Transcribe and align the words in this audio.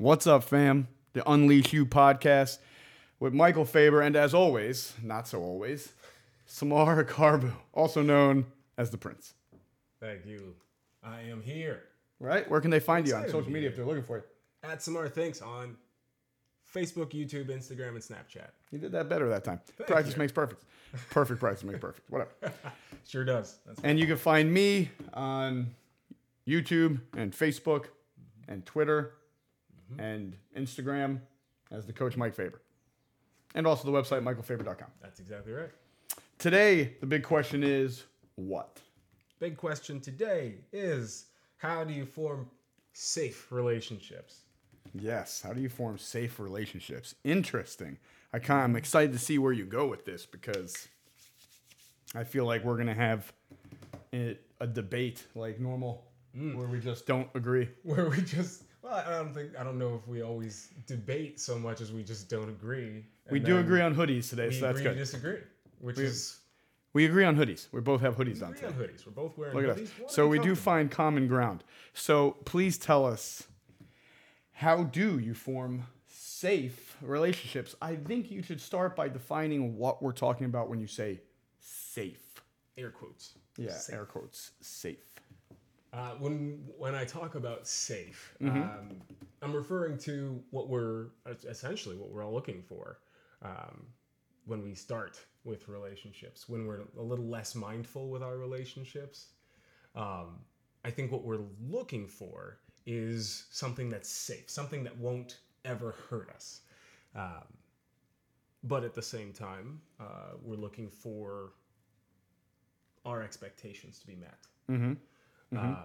What's 0.00 0.28
up, 0.28 0.44
fam? 0.44 0.86
The 1.12 1.28
Unleash 1.28 1.72
You 1.72 1.84
podcast 1.84 2.58
with 3.18 3.34
Michael 3.34 3.64
Faber, 3.64 4.00
and 4.00 4.14
as 4.14 4.32
always, 4.32 4.94
not 5.02 5.26
so 5.26 5.42
always, 5.42 5.92
Samar 6.46 7.02
Carbu, 7.02 7.50
also 7.74 8.00
known 8.00 8.46
as 8.76 8.90
the 8.90 8.96
Prince. 8.96 9.34
Thank 9.98 10.24
you. 10.24 10.54
I 11.02 11.22
am 11.22 11.42
here 11.42 11.82
Right? 12.20 12.48
Where 12.48 12.60
can 12.60 12.70
they 12.70 12.78
find 12.78 13.08
you 13.08 13.16
on 13.16 13.28
social 13.28 13.50
media 13.50 13.70
if 13.70 13.74
they're 13.74 13.84
looking 13.84 14.04
for 14.04 14.18
you? 14.18 14.22
at 14.62 14.80
Samar 14.80 15.08
Thinks 15.08 15.42
on 15.42 15.76
Facebook, 16.72 17.10
YouTube, 17.10 17.46
Instagram, 17.48 17.88
and 17.88 17.98
Snapchat. 17.98 18.50
You 18.70 18.78
did 18.78 18.92
that 18.92 19.08
better 19.08 19.28
that 19.30 19.42
time. 19.42 19.60
practice 19.88 20.14
you. 20.14 20.18
makes 20.20 20.30
perfect. 20.30 20.62
Perfect 21.10 21.40
practice 21.40 21.64
makes 21.64 21.80
perfect. 21.80 22.08
Whatever. 22.08 22.30
Sure 23.04 23.24
does. 23.24 23.56
That's 23.66 23.80
And 23.82 23.98
you 23.98 24.06
can 24.06 24.18
find 24.18 24.52
me 24.52 24.90
on 25.14 25.74
YouTube 26.46 27.00
and 27.16 27.32
Facebook 27.32 27.86
and 28.48 28.66
Twitter 28.66 29.14
Mm-hmm. 29.90 30.00
and 30.00 30.36
Instagram 30.56 31.20
as 31.70 31.86
the 31.86 31.92
coach 31.92 32.16
Mike 32.16 32.34
Faber. 32.34 32.60
And 33.54 33.66
also 33.66 33.90
the 33.90 33.92
website 33.92 34.22
michaelfaber.com. 34.22 34.88
that's 35.00 35.20
exactly 35.20 35.52
right. 35.52 35.70
Today, 36.38 36.94
the 37.00 37.06
big 37.06 37.22
question 37.22 37.64
is 37.64 38.04
what? 38.34 38.80
Big 39.40 39.56
question 39.56 40.00
today 40.00 40.56
is 40.72 41.26
how 41.56 41.84
do 41.84 41.92
you 41.92 42.04
form 42.04 42.48
safe 42.92 43.50
relationships? 43.50 44.42
Yes. 44.94 45.42
How 45.42 45.52
do 45.52 45.60
you 45.60 45.68
form 45.68 45.98
safe 45.98 46.38
relationships? 46.38 47.14
Interesting. 47.24 47.98
I 48.32 48.38
kind 48.38 48.62
I'm 48.62 48.76
excited 48.76 49.12
to 49.12 49.18
see 49.18 49.38
where 49.38 49.52
you 49.52 49.64
go 49.64 49.86
with 49.86 50.04
this 50.04 50.26
because 50.26 50.88
I 52.14 52.24
feel 52.24 52.44
like 52.44 52.64
we're 52.64 52.76
gonna 52.76 52.94
have 52.94 53.32
it, 54.12 54.42
a 54.60 54.66
debate 54.66 55.24
like 55.34 55.60
normal 55.60 56.04
mm. 56.36 56.54
where 56.54 56.68
we 56.68 56.80
just 56.80 57.06
don't 57.06 57.28
agree. 57.34 57.68
Where 57.82 58.08
we 58.08 58.20
just 58.22 58.64
well, 58.82 58.94
I 58.94 59.10
don't 59.18 59.34
think 59.34 59.52
I 59.58 59.64
don't 59.64 59.78
know 59.78 59.94
if 59.94 60.06
we 60.08 60.22
always 60.22 60.68
debate 60.86 61.40
so 61.40 61.58
much 61.58 61.80
as 61.80 61.92
we 61.92 62.02
just 62.02 62.28
don't 62.28 62.48
agree. 62.48 63.04
We 63.30 63.40
do 63.40 63.58
agree 63.58 63.80
on 63.82 63.94
hoodies 63.94 64.30
today, 64.30 64.48
we 64.48 64.54
so 64.54 64.60
that's 64.66 64.80
agree 64.80 64.92
good. 64.92 64.98
disagree, 64.98 65.38
which 65.80 65.98
is 65.98 66.38
We 66.94 67.04
agree 67.04 67.24
on 67.24 67.36
hoodies. 67.36 67.68
We 67.72 67.80
both 67.80 68.00
have 68.00 68.16
hoodies 68.16 68.36
we 68.36 68.42
on 68.42 68.52
agree 68.54 68.60
today. 68.60 68.66
on 68.66 68.72
hoodies. 68.74 69.06
We're 69.06 69.12
both 69.12 69.36
wearing 69.36 69.54
Look 69.56 69.64
at 69.68 69.76
hoodies. 69.76 69.84
us. 69.84 70.00
What 70.00 70.10
So 70.10 70.26
we 70.28 70.38
do 70.38 70.54
find 70.54 70.90
common 70.90 71.28
ground. 71.28 71.62
So 71.92 72.32
please 72.44 72.78
tell 72.78 73.04
us 73.04 73.46
how 74.52 74.84
do 74.84 75.18
you 75.18 75.34
form 75.34 75.84
safe 76.06 76.96
relationships? 77.02 77.74
I 77.82 77.96
think 77.96 78.30
you 78.30 78.42
should 78.42 78.60
start 78.60 78.96
by 78.96 79.08
defining 79.08 79.76
what 79.76 80.02
we're 80.02 80.12
talking 80.12 80.46
about 80.46 80.68
when 80.70 80.80
you 80.80 80.86
say 80.86 81.20
safe. 81.60 82.40
air 82.76 82.90
quotes. 82.90 83.34
Yeah, 83.56 83.76
air 83.90 84.04
quotes, 84.04 84.52
safe. 84.60 85.02
Uh, 85.92 86.10
when 86.18 86.62
when 86.76 86.94
I 86.94 87.04
talk 87.04 87.34
about 87.34 87.66
safe, 87.66 88.34
Mm-hmm. 88.42 88.62
um, 88.62 89.00
I'm 89.40 89.54
referring 89.54 89.96
to 89.98 90.42
what 90.50 90.68
we're 90.68 91.06
essentially 91.48 91.96
what 91.96 92.10
we're 92.10 92.24
all 92.24 92.32
looking 92.34 92.62
for 92.62 92.98
um, 93.42 93.86
when 94.46 94.62
we 94.62 94.74
start 94.74 95.18
with 95.44 95.68
relationships. 95.68 96.48
When 96.48 96.66
we're 96.66 96.82
a 96.98 97.02
little 97.02 97.24
less 97.26 97.54
mindful 97.54 98.10
with 98.10 98.22
our 98.22 98.36
relationships, 98.36 99.28
um, 99.94 100.40
I 100.84 100.90
think 100.90 101.10
what 101.12 101.24
we're 101.24 101.44
looking 101.68 102.06
for 102.06 102.58
is 102.86 103.46
something 103.50 103.88
that's 103.88 104.08
safe, 104.08 104.50
something 104.50 104.82
that 104.84 104.96
won't 104.98 105.38
ever 105.64 105.94
hurt 106.10 106.30
us. 106.34 106.62
Um, 107.14 107.44
but 108.64 108.84
at 108.84 108.94
the 108.94 109.02
same 109.02 109.32
time, 109.32 109.80
uh, 110.00 110.32
we're 110.42 110.56
looking 110.56 110.90
for 110.90 111.52
our 113.04 113.22
expectations 113.22 113.98
to 114.00 114.06
be 114.06 114.16
met. 114.16 114.38
Mm-hmm. 114.70 114.94
Um, 115.56 115.76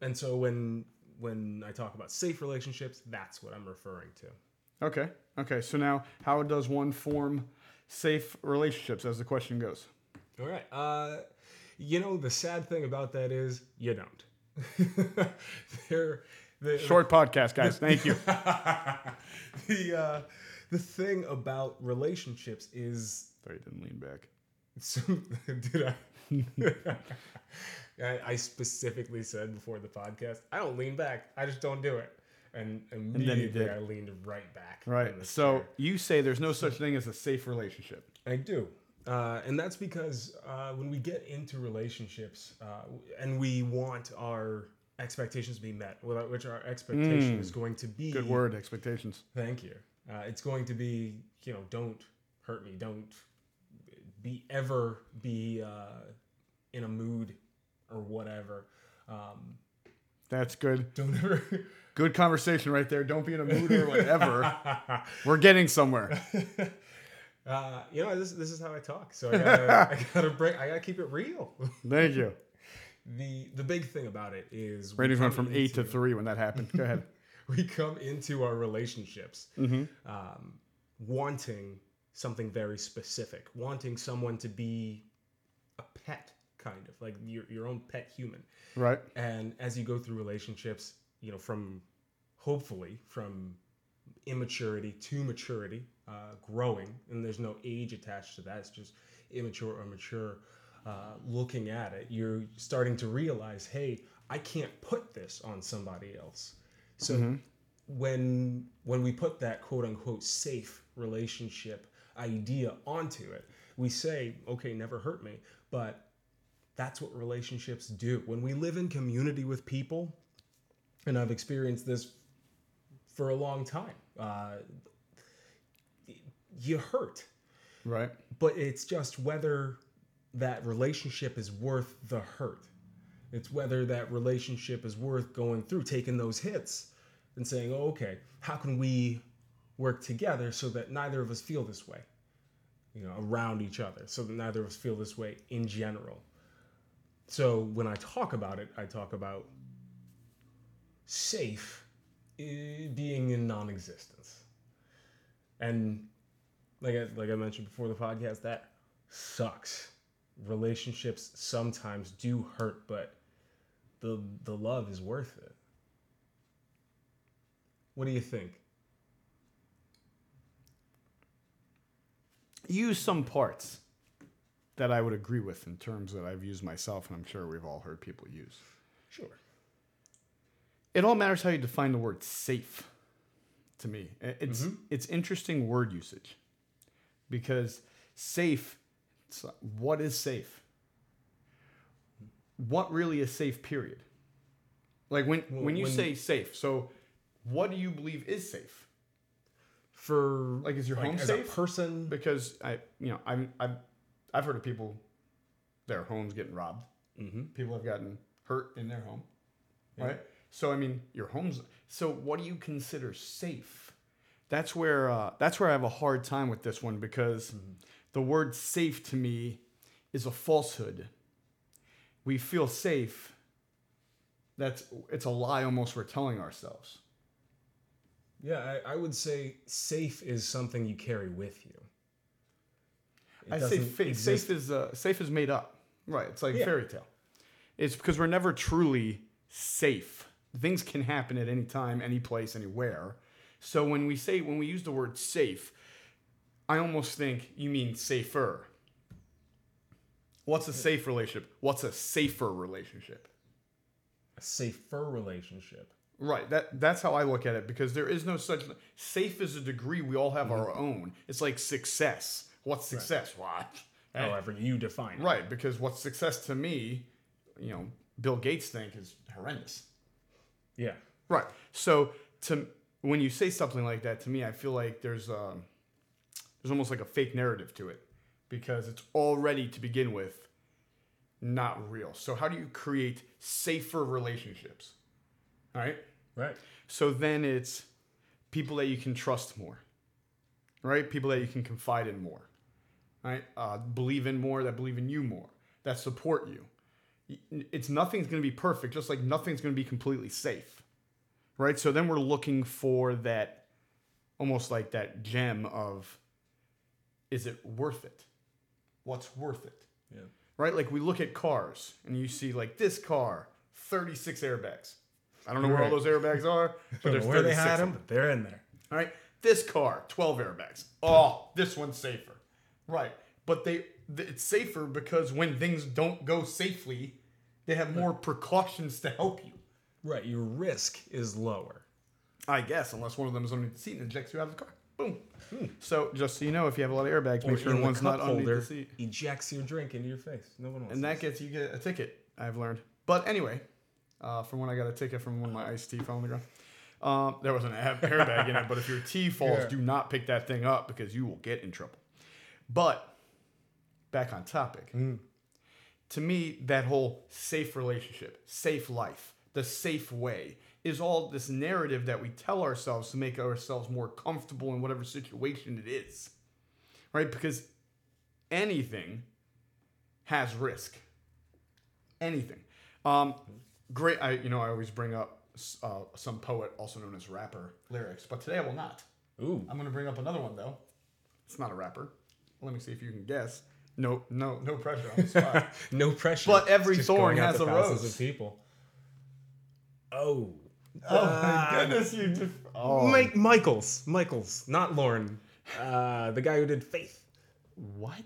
and 0.00 0.16
so 0.16 0.36
when 0.36 0.84
when 1.18 1.64
I 1.66 1.72
talk 1.72 1.94
about 1.94 2.10
safe 2.10 2.40
relationships, 2.40 3.02
that's 3.06 3.42
what 3.42 3.54
I'm 3.54 3.66
referring 3.66 4.08
to. 4.20 4.86
Okay. 4.86 5.08
Okay. 5.38 5.60
So 5.60 5.76
now, 5.78 6.04
how 6.22 6.42
does 6.42 6.68
one 6.68 6.92
form 6.92 7.48
safe 7.88 8.36
relationships, 8.42 9.04
as 9.04 9.18
the 9.18 9.24
question 9.24 9.58
goes? 9.58 9.86
All 10.40 10.46
right. 10.46 10.66
Uh, 10.72 11.18
you 11.78 12.00
know, 12.00 12.16
the 12.16 12.30
sad 12.30 12.68
thing 12.68 12.84
about 12.84 13.12
that 13.12 13.32
is 13.32 13.62
you 13.78 13.94
don't. 13.94 14.24
The, 16.60 16.76
Short 16.76 17.08
podcast, 17.08 17.54
guys. 17.54 17.78
Thank 17.78 18.04
you. 18.04 18.14
the 19.68 19.96
uh, 19.96 20.22
the 20.70 20.78
thing 20.78 21.24
about 21.28 21.76
relationships 21.78 22.66
is 22.72 23.28
Sorry, 23.48 23.60
didn't 23.60 23.82
lean 23.82 23.98
back. 23.98 24.28
So, 24.78 25.00
did 25.46 25.88
I? 25.88 25.94
I? 28.02 28.18
I 28.26 28.36
specifically 28.36 29.22
said 29.22 29.54
before 29.54 29.78
the 29.78 29.88
podcast, 29.88 30.40
I 30.52 30.58
don't 30.58 30.78
lean 30.78 30.96
back. 30.96 31.30
I 31.36 31.46
just 31.46 31.60
don't 31.60 31.82
do 31.82 31.98
it. 31.98 32.12
And 32.54 32.82
immediately 32.92 33.48
did. 33.48 33.68
I 33.70 33.78
leaned 33.78 34.10
right 34.24 34.52
back. 34.54 34.82
Right. 34.86 35.14
So 35.26 35.58
chair. 35.58 35.68
you 35.76 35.98
say 35.98 36.20
there's 36.22 36.40
no 36.40 36.52
such 36.52 36.74
thing 36.74 36.96
as 36.96 37.06
a 37.06 37.12
safe 37.12 37.46
relationship. 37.46 38.08
I 38.26 38.36
do. 38.36 38.66
Uh, 39.06 39.40
and 39.46 39.58
that's 39.58 39.76
because 39.76 40.36
uh, 40.46 40.72
when 40.72 40.90
we 40.90 40.98
get 40.98 41.26
into 41.28 41.58
relationships 41.58 42.54
uh, 42.60 42.82
and 43.20 43.38
we 43.38 43.62
want 43.62 44.12
our 44.18 44.68
expectations 44.98 45.56
to 45.56 45.62
be 45.62 45.72
met, 45.72 45.98
without 46.02 46.30
which 46.30 46.46
our 46.46 46.62
expectation 46.64 47.38
is 47.38 47.50
going 47.50 47.74
to 47.76 47.86
be 47.86 48.10
Mm. 48.10 48.14
Good 48.14 48.28
word. 48.28 48.54
Expectations. 48.54 49.22
Thank 49.34 49.62
you. 49.62 49.74
Uh, 50.10 50.22
it's 50.26 50.40
going 50.40 50.64
to 50.66 50.74
be, 50.74 51.14
you 51.44 51.52
know, 51.52 51.60
don't 51.70 52.00
hurt 52.42 52.64
me. 52.64 52.72
Don't 52.78 53.04
be 54.22 54.44
ever 54.50 55.02
be 55.22 55.62
uh, 55.62 56.02
in 56.72 56.84
a 56.84 56.88
mood 56.88 57.34
or 57.90 58.00
whatever. 58.00 58.66
Um, 59.08 59.56
That's 60.28 60.54
good. 60.56 60.92
don't 60.94 61.14
ever. 61.16 61.42
Good 61.94 62.14
conversation 62.14 62.70
right 62.70 62.88
there. 62.88 63.02
Don't 63.02 63.26
be 63.26 63.34
in 63.34 63.40
a 63.40 63.44
mood 63.44 63.72
or 63.72 63.88
whatever. 63.88 64.54
We're 65.26 65.36
getting 65.36 65.66
somewhere. 65.66 66.20
uh, 67.46 67.82
you 67.92 68.04
know, 68.04 68.16
this, 68.16 68.30
this 68.32 68.52
is 68.52 68.60
how 68.60 68.72
I 68.72 68.78
talk. 68.78 69.12
So 69.12 69.30
I 69.30 69.38
gotta, 69.38 69.88
I 69.96 70.06
gotta 70.14 70.30
break. 70.30 70.56
I 70.60 70.68
gotta 70.68 70.78
keep 70.80 71.00
it 71.00 71.06
real. 71.10 71.54
Thank 71.88 72.14
you. 72.14 72.32
the 73.04 73.48
The 73.56 73.64
big 73.64 73.90
thing 73.90 74.06
about 74.06 74.32
it 74.32 74.46
is 74.52 74.96
we 74.96 75.02
Ratings 75.02 75.18
went 75.20 75.34
from 75.34 75.48
eight 75.52 75.74
to 75.74 75.82
three 75.82 76.14
when 76.14 76.24
that 76.26 76.38
happened. 76.38 76.68
Go 76.76 76.84
ahead. 76.84 77.02
we 77.48 77.64
come 77.64 77.96
into 77.98 78.44
our 78.44 78.54
relationships 78.54 79.48
Mm-hmm. 79.58 79.84
um, 80.08 80.52
wanting 81.00 81.80
something 82.12 82.50
very 82.50 82.78
specific, 82.78 83.48
wanting 83.54 83.96
someone 83.96 84.38
to 84.38 84.48
be 84.48 85.04
a 85.78 85.82
pet, 86.04 86.32
kind 86.58 86.88
of 86.88 87.00
like 87.00 87.16
your, 87.24 87.44
your 87.48 87.66
own 87.66 87.80
pet 87.88 88.10
human. 88.14 88.42
Right. 88.76 88.98
And 89.16 89.54
as 89.58 89.78
you 89.78 89.84
go 89.84 89.98
through 89.98 90.16
relationships, 90.16 90.94
you 91.20 91.32
know, 91.32 91.38
from 91.38 91.80
hopefully 92.36 92.98
from 93.06 93.54
immaturity 94.26 94.92
to 94.92 95.24
maturity, 95.24 95.82
uh, 96.06 96.34
growing, 96.42 96.94
and 97.10 97.24
there's 97.24 97.38
no 97.38 97.56
age 97.64 97.92
attached 97.92 98.36
to 98.36 98.42
that, 98.42 98.58
it's 98.58 98.70
just 98.70 98.92
immature 99.30 99.74
or 99.78 99.84
mature. 99.84 100.38
Uh, 100.86 101.14
looking 101.26 101.68
at 101.68 101.92
it, 101.92 102.06
you're 102.08 102.44
starting 102.56 102.96
to 102.96 103.08
realize, 103.08 103.66
hey, 103.66 104.00
I 104.30 104.38
can't 104.38 104.80
put 104.80 105.12
this 105.12 105.42
on 105.44 105.60
somebody 105.60 106.16
else. 106.18 106.54
So 106.96 107.36
when 107.88 108.66
when 108.84 109.02
we 109.02 109.12
put 109.12 109.40
that 109.40 109.62
quote 109.62 109.84
unquote 109.84 110.22
safe 110.22 110.82
relationship 110.96 111.86
idea 112.18 112.74
onto 112.86 113.30
it, 113.32 113.44
we 113.76 113.88
say, 113.88 114.34
okay, 114.46 114.74
never 114.74 114.98
hurt 114.98 115.22
me, 115.22 115.38
but 115.70 116.08
that's 116.76 117.00
what 117.00 117.14
relationships 117.14 117.88
do. 117.88 118.22
When 118.26 118.40
we 118.42 118.54
live 118.54 118.76
in 118.76 118.88
community 118.88 119.44
with 119.44 119.64
people, 119.66 120.12
and 121.06 121.18
I've 121.18 121.30
experienced 121.30 121.86
this 121.86 122.12
for 123.14 123.30
a 123.30 123.34
long 123.34 123.64
time, 123.64 123.94
uh, 124.18 124.56
you 126.60 126.78
hurt, 126.78 127.24
Right. 127.84 128.10
but 128.38 128.56
it's 128.56 128.84
just 128.84 129.18
whether 129.18 129.78
that 130.34 130.64
relationship 130.66 131.38
is 131.38 131.52
worth 131.52 131.94
the 132.08 132.20
hurt. 132.20 132.66
It's 133.32 133.52
whether 133.52 133.84
that 133.86 134.10
relationship 134.10 134.84
is 134.84 134.96
worth 134.96 135.32
going 135.32 135.62
through, 135.62 135.84
taking 135.84 136.16
those 136.16 136.38
hits, 136.38 136.90
and 137.36 137.46
saying, 137.46 137.72
oh, 137.72 137.88
okay, 137.88 138.18
how 138.40 138.56
can 138.56 138.78
we 138.78 139.20
work 139.78 140.02
together 140.02 140.52
so 140.52 140.68
that 140.70 140.90
neither 140.90 141.20
of 141.20 141.30
us 141.30 141.40
feel 141.40 141.64
this 141.64 141.88
way, 141.88 142.00
you 142.94 143.06
know, 143.06 143.14
around 143.18 143.62
each 143.62 143.80
other, 143.80 144.02
so 144.06 144.22
that 144.24 144.32
neither 144.32 144.60
of 144.60 144.66
us 144.66 144.76
feel 144.76 144.96
this 144.96 145.16
way 145.16 145.36
in 145.50 145.66
general. 145.66 146.18
So 147.28 147.60
when 147.60 147.86
I 147.86 147.94
talk 147.94 148.32
about 148.32 148.58
it, 148.58 148.68
I 148.76 148.84
talk 148.84 149.12
about 149.12 149.46
safe 151.06 151.86
eh, 152.38 152.88
being 152.94 153.30
in 153.30 153.46
non-existence, 153.46 154.40
and 155.60 156.06
like 156.80 156.94
I, 156.94 157.06
like 157.16 157.30
I 157.30 157.34
mentioned 157.34 157.68
before 157.68 157.88
the 157.88 157.94
podcast, 157.94 158.42
that 158.42 158.70
sucks. 159.08 159.92
Relationships 160.46 161.32
sometimes 161.34 162.12
do 162.12 162.46
hurt, 162.56 162.86
but 162.86 163.14
the 164.00 164.22
the 164.44 164.56
love 164.56 164.90
is 164.90 165.00
worth 165.00 165.36
it. 165.38 165.54
What 167.94 168.04
do 168.06 168.12
you 168.12 168.20
think? 168.20 168.60
Use 172.68 172.98
some 172.98 173.24
parts 173.24 173.78
that 174.76 174.92
I 174.92 175.00
would 175.00 175.12
agree 175.12 175.40
with 175.40 175.66
in 175.66 175.76
terms 175.78 176.12
that 176.12 176.24
I've 176.24 176.44
used 176.44 176.62
myself, 176.62 177.08
and 177.08 177.16
I'm 177.16 177.24
sure 177.24 177.46
we've 177.48 177.64
all 177.64 177.80
heard 177.80 178.00
people 178.00 178.28
use. 178.28 178.58
Sure. 179.08 179.40
It 180.94 181.04
all 181.04 181.14
matters 181.14 181.42
how 181.42 181.50
you 181.50 181.58
define 181.58 181.92
the 181.92 181.98
word 181.98 182.22
safe. 182.22 182.84
to 183.78 183.88
me. 183.88 184.08
It's 184.20 184.62
mm-hmm. 184.62 184.74
it's 184.90 185.06
interesting 185.06 185.68
word 185.68 185.92
usage 185.92 186.36
because 187.30 187.80
safe. 188.14 188.76
Like, 189.44 189.54
what 189.78 190.00
is 190.00 190.18
safe? 190.18 190.60
What 192.56 192.90
really 192.92 193.20
is 193.20 193.30
safe? 193.32 193.62
Period. 193.62 194.02
Like 195.10 195.26
when 195.26 195.44
Well, 195.50 195.62
when 195.64 195.76
you 195.76 195.84
when- 195.84 195.92
say 195.92 196.14
safe, 196.14 196.56
so 196.56 196.90
what 197.44 197.70
do 197.70 197.76
you 197.76 197.90
believe 197.90 198.28
is 198.28 198.50
safe? 198.50 198.87
For 200.08 200.62
Like, 200.64 200.76
is 200.76 200.88
your 200.88 200.96
home 200.96 201.16
as 201.16 201.26
safe? 201.26 201.46
a 201.46 201.54
person? 201.54 202.06
Because 202.06 202.56
I, 202.64 202.78
you 202.98 203.10
know, 203.10 203.20
I'm 203.26 203.52
I've 203.60 203.76
I've 204.32 204.46
heard 204.46 204.56
of 204.56 204.62
people, 204.62 204.98
their 205.86 206.02
homes 206.04 206.32
getting 206.32 206.54
robbed. 206.54 206.82
Mm-hmm. 207.20 207.42
People 207.52 207.74
have 207.74 207.84
gotten 207.84 208.16
hurt 208.44 208.70
in 208.78 208.88
their 208.88 209.02
home, 209.02 209.22
right? 209.98 210.18
So 210.50 210.72
I 210.72 210.76
mean, 210.76 211.02
your 211.12 211.26
home's. 211.26 211.60
So 211.88 212.10
what 212.10 212.38
do 212.38 212.46
you 212.46 212.54
consider 212.54 213.12
safe? 213.12 213.92
That's 214.48 214.74
where 214.74 215.10
uh, 215.10 215.32
that's 215.38 215.60
where 215.60 215.68
I 215.68 215.72
have 215.72 215.84
a 215.84 215.90
hard 215.90 216.24
time 216.24 216.48
with 216.48 216.62
this 216.62 216.82
one 216.82 216.96
because 216.96 217.54
the 218.14 218.22
word 218.22 218.54
safe 218.54 219.02
to 219.10 219.16
me 219.16 219.60
is 220.14 220.24
a 220.24 220.30
falsehood. 220.30 221.06
We 222.24 222.38
feel 222.38 222.66
safe. 222.66 223.34
That's 224.56 224.84
it's 225.10 225.26
a 225.26 225.30
lie 225.30 225.64
almost 225.64 225.96
we're 225.96 226.04
telling 226.04 226.40
ourselves. 226.40 226.96
Yeah, 228.42 228.58
I, 228.86 228.92
I 228.92 228.96
would 228.96 229.14
say 229.14 229.56
safe 229.66 230.22
is 230.22 230.46
something 230.48 230.86
you 230.86 230.94
carry 230.94 231.28
with 231.28 231.64
you. 231.66 231.72
It 233.46 233.52
I 233.54 233.58
say 233.60 233.78
fa- 233.78 234.14
safe 234.14 234.50
is 234.50 234.70
uh, 234.70 234.94
safe 234.94 235.20
is 235.20 235.30
made 235.30 235.50
up. 235.50 235.80
Right. 236.06 236.28
It's 236.28 236.42
like 236.42 236.54
Yeah. 236.54 236.64
fairy 236.64 236.86
tale. 236.86 237.06
It's 237.76 237.96
because 237.96 238.18
we're 238.18 238.26
never 238.26 238.52
truly 238.52 239.22
safe. 239.48 240.28
Things 240.58 240.82
can 240.82 241.02
happen 241.02 241.36
at 241.38 241.48
any 241.48 241.64
time, 241.64 242.00
any 242.00 242.20
place, 242.20 242.54
anywhere. 242.56 243.16
So 243.60 243.84
when 243.84 244.06
we 244.06 244.16
say 244.16 244.40
when 244.40 244.58
we 244.58 244.66
use 244.66 244.82
the 244.82 244.92
word 244.92 245.18
safe, 245.18 245.72
I 246.68 246.78
almost 246.78 247.16
think 247.18 247.50
you 247.56 247.70
mean 247.70 247.94
safer. 247.94 248.66
What's 250.44 250.68
a 250.68 250.72
safe 250.72 251.06
relationship? 251.06 251.52
What's 251.60 251.84
a 251.84 251.92
safer 251.92 252.52
relationship? 252.52 253.28
a 254.36 254.40
safer 254.40 255.02
relationship. 255.10 255.92
Right. 256.18 256.48
That 256.50 256.80
that's 256.80 257.00
how 257.00 257.14
I 257.14 257.22
look 257.22 257.46
at 257.46 257.54
it 257.54 257.66
because 257.66 257.92
there 257.92 258.08
is 258.08 258.26
no 258.26 258.36
such 258.36 258.64
safe 258.96 259.40
is 259.40 259.56
a 259.56 259.60
degree 259.60 260.00
we 260.00 260.16
all 260.16 260.32
have 260.32 260.50
our 260.50 260.74
own. 260.74 261.12
It's 261.28 261.40
like 261.40 261.58
success. 261.58 262.48
What's 262.64 262.86
success? 262.86 263.34
What? 263.36 263.68
However 264.14 264.50
you 264.52 264.78
define 264.78 265.20
it. 265.20 265.22
Right, 265.22 265.48
because 265.48 265.78
what's 265.78 266.00
success 266.00 266.44
to 266.46 266.54
me, 266.54 267.06
you 267.60 267.70
know, 267.70 267.86
Bill 268.20 268.36
Gates 268.36 268.68
think 268.68 268.96
is 268.96 269.14
horrendous. 269.32 269.84
Yeah. 270.76 270.94
Right. 271.28 271.44
So 271.72 272.10
to 272.42 272.66
when 273.02 273.20
you 273.20 273.30
say 273.30 273.50
something 273.50 273.84
like 273.84 274.02
that 274.02 274.20
to 274.22 274.30
me, 274.30 274.44
I 274.44 274.50
feel 274.50 274.72
like 274.72 275.02
there's 275.02 275.30
um 275.30 275.62
there's 276.62 276.72
almost 276.72 276.90
like 276.90 277.00
a 277.00 277.04
fake 277.04 277.34
narrative 277.34 277.74
to 277.74 277.88
it 277.90 278.00
because 278.48 278.88
it's 278.88 279.02
already 279.14 279.68
to 279.68 279.80
begin 279.80 280.12
with 280.12 280.48
not 281.40 281.88
real. 281.90 282.12
So 282.12 282.34
how 282.34 282.48
do 282.48 282.56
you 282.56 282.68
create 282.72 283.22
safer 283.38 284.04
relationships? 284.04 284.94
All 285.74 285.82
right? 285.82 285.96
Right. 286.38 286.56
So 286.86 287.10
then 287.10 287.44
it's 287.44 287.82
people 288.52 288.76
that 288.76 288.86
you 288.86 288.96
can 288.96 289.12
trust 289.12 289.58
more, 289.58 289.80
right? 290.82 291.10
People 291.10 291.30
that 291.30 291.40
you 291.40 291.48
can 291.48 291.64
confide 291.64 292.06
in 292.06 292.22
more, 292.22 292.48
right? 293.24 293.42
Uh, 293.56 293.78
believe 293.78 294.26
in 294.26 294.40
more, 294.40 294.62
that 294.62 294.76
believe 294.76 294.98
in 294.98 295.08
you 295.08 295.24
more, 295.24 295.50
that 295.82 295.98
support 295.98 296.48
you. 296.48 296.64
It's 297.50 297.88
nothing's 297.88 298.28
going 298.28 298.40
to 298.40 298.48
be 298.48 298.54
perfect, 298.54 298.94
just 298.94 299.10
like 299.10 299.20
nothing's 299.20 299.60
going 299.60 299.74
to 299.74 299.76
be 299.76 299.86
completely 299.86 300.28
safe, 300.28 300.82
right? 301.58 301.78
So 301.78 301.90
then 301.92 302.06
we're 302.06 302.20
looking 302.20 302.62
for 302.62 303.16
that, 303.16 303.66
almost 304.38 304.70
like 304.70 304.92
that 304.92 305.24
gem 305.24 305.66
of, 305.66 306.18
is 307.32 307.46
it 307.46 307.66
worth 307.66 308.04
it? 308.04 308.24
What's 309.02 309.36
worth 309.36 309.66
it? 309.66 309.82
Yeah. 310.14 310.22
right? 310.56 310.74
Like 310.74 310.90
we 310.90 311.00
look 311.00 311.20
at 311.20 311.34
cars 311.34 311.94
and 312.06 312.16
you 312.16 312.28
see 312.28 312.52
like 312.52 312.78
this 312.78 312.98
car, 312.98 313.48
36 313.74 314.40
airbags. 314.40 314.94
I 315.48 315.52
don't 315.52 315.62
know 315.62 315.68
where 315.68 315.82
all 315.82 315.90
those 315.90 316.04
airbags 316.04 316.44
are, 316.44 316.76
but 317.02 317.12
there's 317.12 317.26
where 317.26 317.42
they 317.42 317.54
36 317.54 317.68
had 317.68 317.80
them, 317.80 317.92
but 317.92 318.06
they're 318.06 318.30
in 318.30 318.42
there. 318.44 318.62
All 318.92 318.98
right. 318.98 319.12
This 319.40 319.62
car, 319.62 320.04
12 320.08 320.38
airbags. 320.38 320.84
Oh, 321.02 321.48
this 321.54 321.76
one's 321.76 321.96
safer. 321.96 322.40
Right. 322.86 323.12
But 323.46 323.64
they 323.64 323.84
it's 324.16 324.42
safer 324.42 324.84
because 324.84 325.32
when 325.32 325.58
things 325.58 325.84
don't 325.84 326.24
go 326.24 326.44
safely, 326.44 327.14
they 327.66 327.74
have 327.74 327.94
more 327.94 328.12
precautions 328.12 329.00
to 329.00 329.10
help 329.10 329.44
you. 329.44 329.52
Right. 330.02 330.24
Your 330.24 330.42
risk 330.42 331.00
is 331.10 331.36
lower. 331.36 331.82
I 332.46 332.62
guess, 332.62 332.94
unless 332.94 333.18
one 333.18 333.28
of 333.28 333.34
them 333.34 333.44
is 333.44 333.52
underneath 333.52 333.74
the 333.74 333.80
seat 333.80 333.98
and 333.98 334.10
ejects 334.10 334.32
you 334.32 334.40
out 334.40 334.48
of 334.48 334.56
the 334.56 334.64
car. 334.64 334.74
Boom. 334.96 335.18
So 335.80 336.10
just 336.14 336.38
so 336.38 336.44
you 336.44 336.50
know, 336.50 336.66
if 336.66 336.76
you 336.76 336.82
have 336.82 336.90
a 336.90 336.94
lot 336.94 337.06
of 337.06 337.12
airbags, 337.12 337.46
make 337.46 337.58
sure 337.58 337.72
the 337.72 337.80
one's 337.80 338.02
not 338.02 338.20
underneath 338.20 338.46
the 338.46 338.62
seat. 338.62 338.90
ejects 338.98 339.52
your 339.52 339.62
drink 339.62 339.94
into 339.94 340.08
your 340.08 340.18
face. 340.18 340.50
No 340.58 340.70
one 340.70 340.80
wants 340.80 340.94
And 340.94 341.04
that 341.04 341.20
gets 341.20 341.40
you 341.40 341.50
get 341.50 341.74
a 341.74 341.78
ticket. 341.78 342.24
I've 342.36 342.56
learned. 342.56 342.80
But 343.06 343.28
anyway, 343.28 343.60
uh, 344.20 344.42
from 344.42 344.58
when 344.60 344.70
I 344.70 344.76
got 344.76 344.86
a 344.86 344.92
ticket 344.92 345.20
from 345.22 345.40
when 345.40 345.52
my 345.52 345.68
iced 345.70 345.90
tea 345.90 345.98
fell 345.98 346.16
on 346.16 346.22
the 346.22 346.28
ground, 346.28 346.42
um, 347.02 347.36
there 347.42 347.52
was 347.52 347.64
an 347.64 347.72
air- 347.74 347.98
airbag 348.02 348.48
in 348.48 348.56
it. 348.56 348.66
But 348.68 348.78
if 348.78 348.88
your 348.88 349.00
tea 349.00 349.30
falls, 349.40 349.58
Yeah. 349.60 349.68
do 349.68 349.76
not 349.78 350.10
pick 350.10 350.26
that 350.26 350.46
thing 350.46 350.64
up 350.64 350.88
because 350.88 351.14
you 351.14 351.26
will 351.26 351.36
get 351.36 351.62
in 351.62 351.70
trouble. 351.70 351.98
But 352.68 353.16
back 354.10 354.32
on 354.32 354.44
topic. 354.44 354.92
To 356.10 356.20
me, 356.20 356.58
that 356.64 356.84
whole 356.86 357.26
safe 357.28 357.76
relationship, 357.76 358.42
safe 358.46 358.88
life, 358.88 359.34
the 359.52 359.62
safe 359.62 360.10
way 360.10 360.56
is 360.84 361.00
all 361.00 361.28
this 361.28 361.48
narrative 361.50 362.06
that 362.06 362.22
we 362.22 362.30
tell 362.30 362.62
ourselves 362.62 363.10
to 363.10 363.16
make 363.18 363.38
ourselves 363.38 363.90
more 363.90 364.08
comfortable 364.08 364.72
in 364.74 364.80
whatever 364.80 365.04
situation 365.04 365.82
it 365.84 365.88
is. 365.90 366.30
Right? 367.12 367.30
Because 367.30 367.62
anything 368.50 369.22
has 370.24 370.54
risk. 370.54 370.94
Anything. 372.20 372.60
Um, 373.04 373.34
great. 373.92 374.18
I 374.20 374.32
you 374.32 374.48
know 374.48 374.60
I 374.60 374.68
always 374.68 374.90
bring 374.90 375.14
up 375.14 375.38
uh, 375.82 376.00
some 376.14 376.38
poet, 376.38 376.72
also 376.78 377.00
known 377.00 377.14
as 377.14 377.28
rapper, 377.28 377.74
lyrics, 377.90 378.26
but 378.28 378.40
today 378.40 378.58
I 378.58 378.60
will 378.60 378.72
not. 378.74 379.02
Ooh. 379.42 379.64
I'm 379.68 379.76
going 379.76 379.86
to 379.86 379.92
bring 379.92 380.08
up 380.08 380.18
another 380.18 380.40
one 380.40 380.56
though. 380.56 380.76
It's 381.46 381.58
not 381.58 381.70
a 381.70 381.74
rapper. 381.74 382.10
Let 382.60 382.74
me 382.74 382.80
see 382.80 382.92
if 382.92 383.02
you 383.02 383.10
can 383.10 383.24
guess. 383.24 383.62
No, 383.96 384.22
no, 384.30 384.60
no 384.64 384.76
pressure 384.76 385.10
on 385.16 385.22
the 385.24 385.28
spot. 385.28 385.74
No 385.92 386.12
pressure. 386.12 386.50
But 386.50 386.68
every 386.68 386.98
thorn 386.98 387.36
has 387.36 387.60
a 387.60 387.66
rose. 387.66 388.04
Of 388.04 388.16
people. 388.18 388.56
Oh. 390.12 390.50
oh 390.54 391.06
Ah, 391.10 391.70
my 391.72 391.80
goodness, 391.80 392.14
you. 392.14 392.28
Def- 392.28 392.50
oh. 392.74 393.06
Mike 393.08 393.34
Michaels. 393.36 394.02
Michaels, 394.06 394.64
not 394.68 394.94
Lauren. 394.94 395.38
Uh, 395.80 396.30
the 396.32 396.40
guy 396.40 396.58
who 396.58 396.66
did 396.66 396.82
Faith. 396.84 397.20
What? 397.96 398.22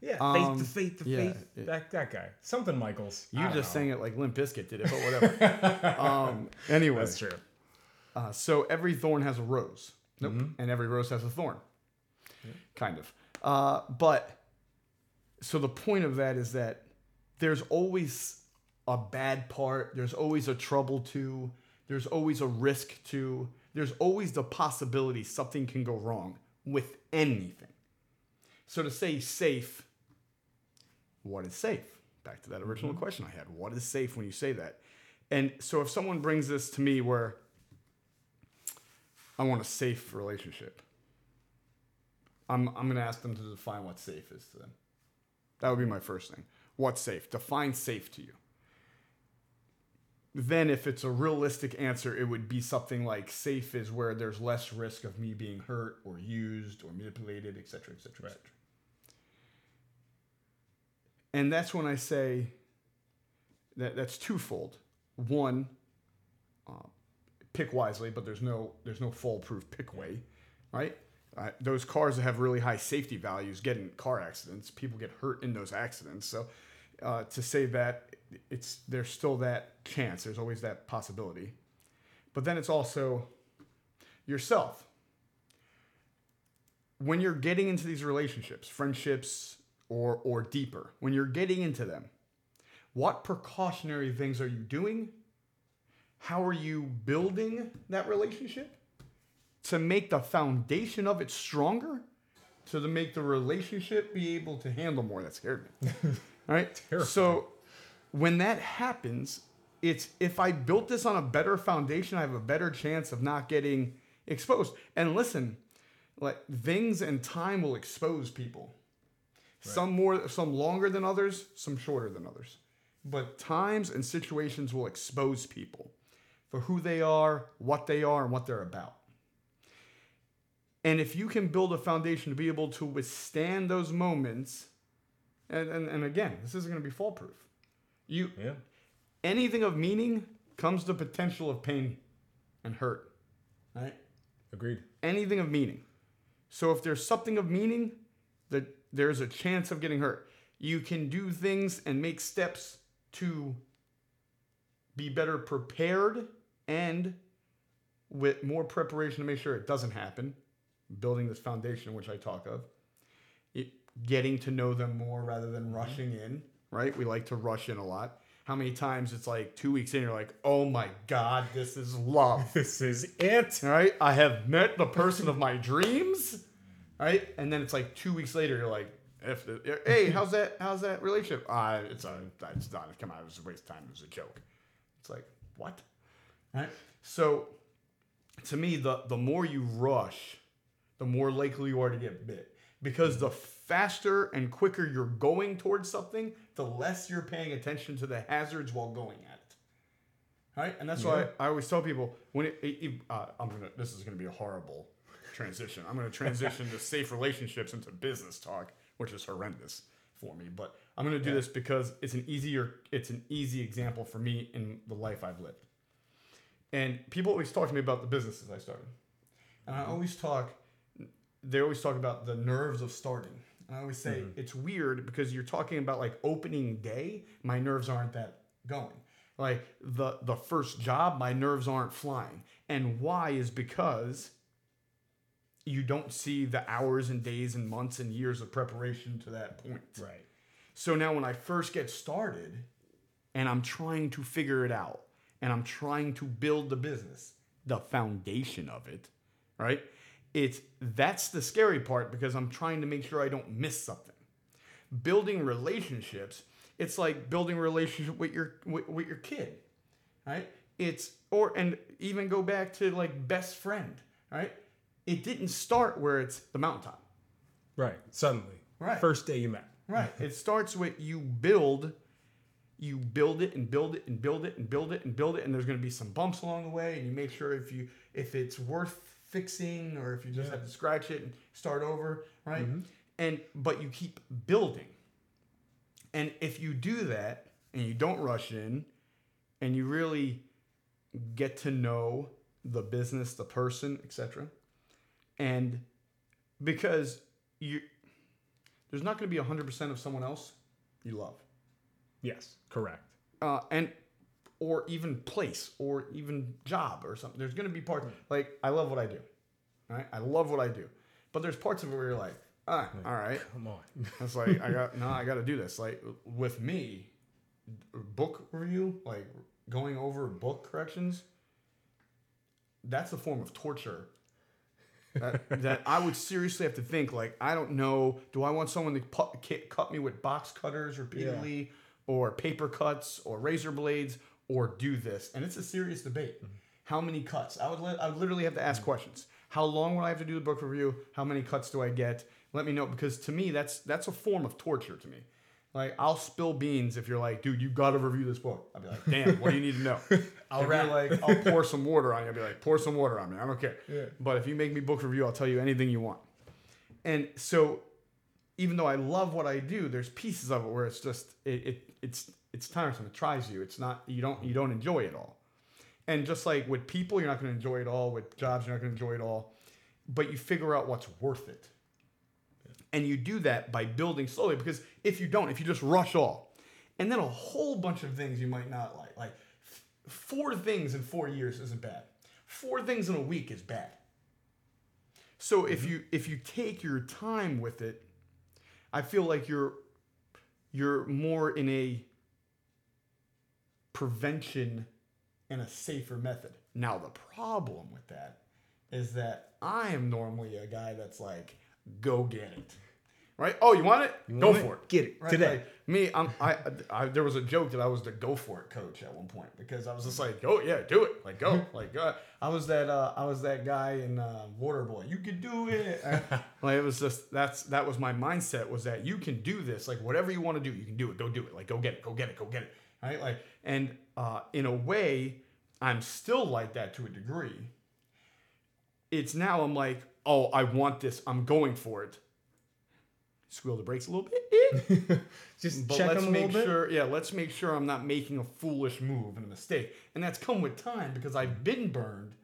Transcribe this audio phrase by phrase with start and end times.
[0.00, 1.46] Yeah, Um, Faith to Faith to yeah, Faith.
[1.56, 2.28] it- that that guy.
[2.40, 3.26] Something Michaels.
[3.32, 3.62] You just know.
[3.62, 5.94] sang it like Limp Bizkit did it, but whatever.
[6.00, 7.30] um, anyway, That's true.
[8.16, 9.92] Uh, so every thorn has a rose.
[10.20, 10.32] Nope.
[10.32, 10.46] Mm-hmm.
[10.60, 11.56] And every rose has a thorn.
[12.74, 13.12] Kind of.
[13.42, 14.38] Uh, but
[15.42, 16.82] so the point of that is that
[17.38, 18.40] there's always
[18.88, 19.92] a bad part.
[19.94, 21.50] There's always a trouble to.
[21.88, 23.48] There's always a risk to.
[23.74, 27.68] There's always the possibility something can go wrong with anything.
[28.66, 29.86] So to say safe,
[31.30, 31.98] what is safe?
[32.24, 33.00] Back to that original mm-hmm.
[33.00, 33.48] question I had.
[33.48, 34.80] What is safe when you say that?
[35.30, 37.36] And so if someone brings this to me where
[39.40, 40.82] I want a safe relationship.
[42.50, 44.72] I'm I'm gonna ask them to define what safe is to them.
[45.60, 46.44] That would be my first thing.
[46.76, 47.30] What's safe?
[47.30, 48.32] Define safe to you.
[50.34, 54.42] Then, if it's a realistic answer, it would be something like safe is where there's
[54.42, 58.36] less risk of me being hurt or used or manipulated, etc., etc., etc.
[61.32, 62.48] And that's when I say
[63.76, 64.78] that that's twofold.
[65.16, 65.68] One,
[66.68, 66.88] uh,
[67.52, 70.20] pick wisely, but there's no there's no foolproof pick way,
[70.72, 70.96] right?
[71.36, 74.70] Uh, those cars that have really high safety values get in car accidents.
[74.70, 76.26] People get hurt in those accidents.
[76.26, 76.46] So
[77.02, 78.16] uh, to say that
[78.50, 80.24] it's there's still that chance.
[80.24, 81.54] There's always that possibility.
[82.34, 83.28] But then it's also
[84.26, 84.86] yourself.
[86.98, 89.56] when you're getting into these relationships, friendships,
[89.90, 92.06] or or deeper, when you're getting into them,
[92.94, 95.10] what precautionary things are you doing?
[96.18, 98.76] How are you building that relationship
[99.64, 102.00] to make the foundation of it stronger?
[102.64, 105.22] So To make the relationship be able to handle more.
[105.22, 105.90] That scared me.
[106.48, 106.82] All right.
[106.88, 107.08] Terrifying.
[107.08, 107.48] So
[108.12, 109.40] when that happens,
[109.82, 113.22] it's if I built this on a better foundation, I have a better chance of
[113.22, 113.94] not getting
[114.26, 114.74] exposed.
[114.94, 115.56] And listen,
[116.20, 118.74] like things and time will expose people.
[119.60, 122.58] Some more, some longer than others, some shorter than others.
[123.04, 125.92] But times and situations will expose people
[126.48, 128.96] for who they are, what they are, and what they're about.
[130.82, 134.66] And if you can build a foundation to be able to withstand those moments,
[135.50, 137.36] and, and, and again, this isn't going to be foolproof.
[138.06, 138.54] You Yeah.
[139.22, 140.26] anything of meaning
[140.56, 141.98] comes the potential of pain
[142.64, 143.12] and hurt.
[143.74, 143.94] Right?
[144.52, 144.78] Agreed.
[145.02, 145.84] Anything of meaning.
[146.48, 147.92] So if there's something of meaning,
[148.48, 150.30] that there's a chance of getting hurt.
[150.58, 152.78] You can do things and make steps
[153.12, 153.56] to
[154.96, 156.26] be better prepared
[156.68, 157.14] and
[158.10, 160.34] with more preparation to make sure it doesn't happen.
[160.98, 162.62] Building this foundation, which I talk of,
[163.54, 163.68] it,
[164.04, 165.76] getting to know them more rather than mm-hmm.
[165.76, 166.42] rushing in.
[166.72, 166.96] Right?
[166.96, 168.18] We like to rush in a lot.
[168.44, 171.96] How many times it's like two weeks in, you're like, oh my god, this is
[171.96, 172.50] love.
[172.54, 173.60] This is it.
[173.62, 176.44] All right, I have met the person of my dreams.
[177.00, 178.92] Right, and then it's like two weeks later, you're like,
[179.22, 180.56] if the, hey, how's that?
[180.60, 181.46] How's that relationship?
[181.48, 182.18] Uh, it's a,
[182.54, 182.98] it's not.
[182.98, 183.84] Come on, it was a waste of time.
[183.86, 184.40] It was a joke.
[185.00, 185.24] It's like
[185.56, 185.80] what?
[186.54, 186.68] Right.
[187.02, 187.48] So,
[188.44, 190.36] to me, the the more you rush,
[190.98, 192.48] the more likely you are to get bit.
[192.82, 198.06] Because the faster and quicker you're going towards something, the less you're paying attention to
[198.06, 199.54] the hazards while going at it.
[200.60, 201.26] Right, and that's why Yeah.
[201.38, 203.68] I always tell people when it, it- it- uh, I'm gonna.
[203.76, 204.86] This is gonna be a horrible
[205.40, 205.84] transition.
[205.88, 209.82] I'm gonna transition to safe relationships into business talk, which is horrendous
[210.20, 210.46] for me.
[210.54, 212.74] But I'm gonna do this because it's an easier.
[212.92, 215.64] It's an easy example for me in the life I've lived.
[216.72, 218.86] And people always talk to me about the businesses I started,
[219.66, 219.92] and I mm-hmm.
[219.92, 220.54] always talk.
[221.42, 223.32] They always talk about the nerves of starting.
[223.66, 224.38] And I always say mm-hmm.
[224.38, 227.24] it's weird because you're talking about like opening day.
[227.42, 229.00] My nerves aren't that going.
[229.38, 232.42] Like the the first job, my nerves aren't flying.
[232.68, 234.30] And why is because
[235.64, 239.58] you don't see the hours and days and months and years of preparation to that
[239.58, 239.82] point.
[240.00, 240.24] Right.
[240.74, 242.64] So now when I first get started
[243.34, 245.02] and I'm trying to figure it out
[245.42, 247.32] and I'm trying to build the business,
[247.66, 249.08] the foundation of it,
[249.58, 249.82] right?
[250.32, 254.14] It's that's the scary part because I'm trying to make sure I don't miss something.
[255.02, 256.42] Building relationships,
[256.78, 259.54] it's like building a relationship with your with, with your kid,
[260.26, 260.48] right?
[260.78, 263.94] It's or and even go back to like best friend,
[264.30, 264.52] right?
[265.06, 267.02] It didn't start where it's the mountaintop.
[267.76, 267.98] Right.
[268.10, 268.60] Suddenly.
[268.78, 269.00] Right.
[269.00, 269.68] First day you met.
[269.88, 270.12] Right.
[270.20, 271.92] It starts with you build,
[272.78, 275.44] you build it and build it and build it and build it and build it,
[275.44, 277.72] and there's going to be some bumps along the way, and you make sure if
[277.72, 280.56] you if it's worth fixing or if you just Yeah.
[280.56, 282.66] have to scratch it and start over, right?
[282.66, 282.80] Mm-hmm.
[283.18, 284.86] And but you keep building,
[286.14, 288.84] and if you do that and you don't rush in,
[289.60, 290.42] and you really
[291.34, 292.30] get to know
[292.64, 294.46] the business, the person, etc.,
[295.40, 295.80] and
[296.62, 297.20] because
[297.60, 297.80] you
[298.90, 300.52] there's not going to be 100% of someone else
[301.04, 301.34] you love
[302.22, 302.56] Yes.
[302.68, 303.02] Correct.
[303.40, 303.90] uh, and
[304.58, 308.68] or even place or even job or something there's going to be parts like i
[308.68, 309.18] love what i do
[309.88, 310.86] right i love what i do
[311.32, 312.34] but there's parts of it where you're like
[312.68, 313.80] ah, all right Come on.
[314.20, 317.06] it's like i got no i got to do this like with me
[318.16, 319.26] book review like
[319.70, 321.22] going over book corrections
[322.84, 324.08] that's a form of torture
[325.14, 328.70] that, that I would seriously have to think like I don't know do I want
[328.70, 331.70] someone to pu- cut me with box cutters repeatedly
[332.06, 335.30] or paper cuts or razor blades or do this?
[335.34, 336.38] And it's a serious debate.
[336.38, 336.54] Mm-hmm.
[336.84, 337.58] How many cuts?
[337.58, 338.90] I would I would literally have to ask mm-hmm.
[338.90, 339.26] questions.
[339.48, 340.94] How long will I have to do the book review?
[341.14, 342.24] How many cuts do I get?
[342.52, 345.18] Let me know because to me that's that's a form of torture to me
[345.74, 348.80] like I'll spill beans if you're like dude you got to review this book I'll
[348.82, 349.98] be like damn what do you need to know
[350.50, 350.88] I'll if rat.
[350.88, 353.38] like I'll pour some water on you I'll be like pour some water on me
[353.38, 354.06] I don't care Yeah.
[354.18, 356.18] but if you make me book review, I'll tell you anything you want.
[357.04, 357.80] And so,
[358.58, 361.66] even though I love what I do, there's pieces of it where it's just it,
[361.66, 363.06] it it's it's tiresome.
[363.06, 363.62] It tries you.
[363.62, 365.36] It's not you don't you don't enjoy it all.
[366.06, 368.10] And just like with people, you're not going to enjoy it all.
[368.10, 369.54] With jobs, you're not going to enjoy it all.
[370.08, 371.68] But you figure out what's worth it.
[372.92, 376.14] And you do that by building slowly because if you don't, if you just rush
[376.14, 376.54] all,
[376.98, 379.32] and then a whole bunch of things you might not like, like
[379.64, 382.02] f- four things in four years isn't bad.
[382.46, 383.92] Four things in a week is bad.
[385.38, 385.90] So if mm-hmm.
[385.90, 388.02] you if you take your time with it,
[388.92, 389.74] I feel like you're
[390.72, 392.04] you're more in a
[393.92, 394.86] prevention
[395.48, 396.52] and a safer method.
[396.74, 398.38] Now the problem with that
[398.92, 401.56] is that I am normally a guy that's like,
[402.00, 402.74] go get it.
[403.36, 403.56] Right?
[403.62, 404.14] Oh, you want it?
[404.38, 404.88] go want for it.
[404.88, 405.30] Get it Right?
[405.30, 405.48] today.
[405.48, 406.56] Like, me, I'm, I,
[406.90, 409.28] I, there was a joke that I was the go for it coach at one
[409.28, 412.14] point because I was just like, oh yeah, do it, like go, like go.
[412.42, 415.08] I was that, uh, I was that guy in uh, Waterboy.
[415.08, 416.02] You can do it.
[416.04, 416.22] And,
[416.62, 419.88] like it was just that's that was my mindset was that you can do this.
[419.88, 421.16] Like whatever you want to do, you can do it.
[421.16, 421.54] Go do it.
[421.54, 422.02] Like go get it.
[422.02, 422.36] Go get it.
[422.36, 422.74] Go get it.
[423.02, 423.20] Right?
[423.20, 425.36] Like and uh, in a way,
[425.80, 427.56] I'm still like that to a degree.
[429.10, 431.22] It's now I'm like, oh, I want this.
[431.26, 432.18] I'm going for it.
[433.48, 435.20] Squeal the brakes a little bit.
[435.60, 436.92] Just But check let's them a little make bit.
[436.92, 439.92] yeah, let's make sure I'm not making a foolish move and a mistake.
[440.14, 442.34] And that's come with time because I've been burned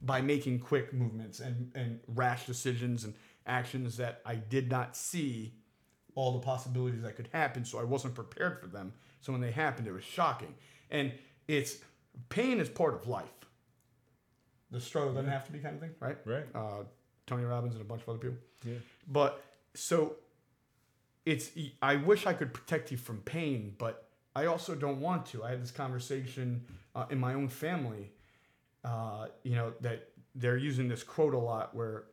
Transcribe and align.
by 0.00 0.22
making 0.22 0.60
quick 0.60 0.92
movements 0.94 1.40
and, 1.40 1.70
and 1.74 2.00
rash 2.08 2.46
decisions 2.46 3.04
and 3.04 3.14
actions 3.46 3.98
that 3.98 4.22
I 4.24 4.36
did 4.36 4.70
not 4.70 4.96
see 4.96 5.52
all 6.14 6.32
the 6.32 6.38
possibilities 6.38 7.02
that 7.02 7.16
could 7.16 7.28
happen, 7.32 7.64
so 7.64 7.78
I 7.78 7.84
wasn't 7.84 8.14
prepared 8.14 8.60
for 8.60 8.66
them. 8.68 8.92
So 9.20 9.32
when 9.32 9.40
they 9.40 9.50
happened, 9.50 9.86
it 9.88 9.92
was 9.92 10.04
shocking. 10.04 10.54
And 10.90 11.12
it's 11.48 11.76
pain 12.30 12.60
is 12.60 12.68
part 12.70 12.94
of 12.94 13.06
life. 13.08 13.28
The 14.74 14.80
struggle 14.80 15.14
doesn't 15.14 15.30
have 15.30 15.46
to 15.46 15.52
be 15.52 15.58
kind 15.60 15.74
of 15.74 15.80
thing, 15.80 15.94
right? 16.00 16.18
Right. 16.24 16.44
uh, 16.54 16.84
Tony 17.26 17.44
Robbins 17.44 17.74
and 17.74 17.82
a 17.82 17.84
bunch 17.84 18.02
of 18.02 18.08
other 18.10 18.18
people. 18.18 18.36
Yeah. 18.66 18.74
But 19.10 19.42
so 19.74 20.16
it's 21.24 21.50
I 21.80 21.96
wish 21.96 22.26
I 22.26 22.32
could 22.32 22.52
protect 22.52 22.90
you 22.90 22.96
from 22.96 23.18
pain, 23.18 23.74
but 23.78 24.08
I 24.36 24.46
also 24.46 24.74
don't 24.74 25.00
want 25.00 25.26
to. 25.26 25.44
I 25.44 25.50
had 25.50 25.62
this 25.62 25.70
conversation 25.70 26.64
uh, 26.94 27.06
in 27.10 27.18
my 27.18 27.34
own 27.34 27.48
family. 27.48 28.10
Uh, 28.84 29.28
you 29.44 29.54
know 29.54 29.72
that 29.80 30.10
they're 30.34 30.58
using 30.58 30.88
this 30.88 31.02
quote 31.02 31.32
a 31.34 31.38
lot 31.38 31.74
where 31.74 32.04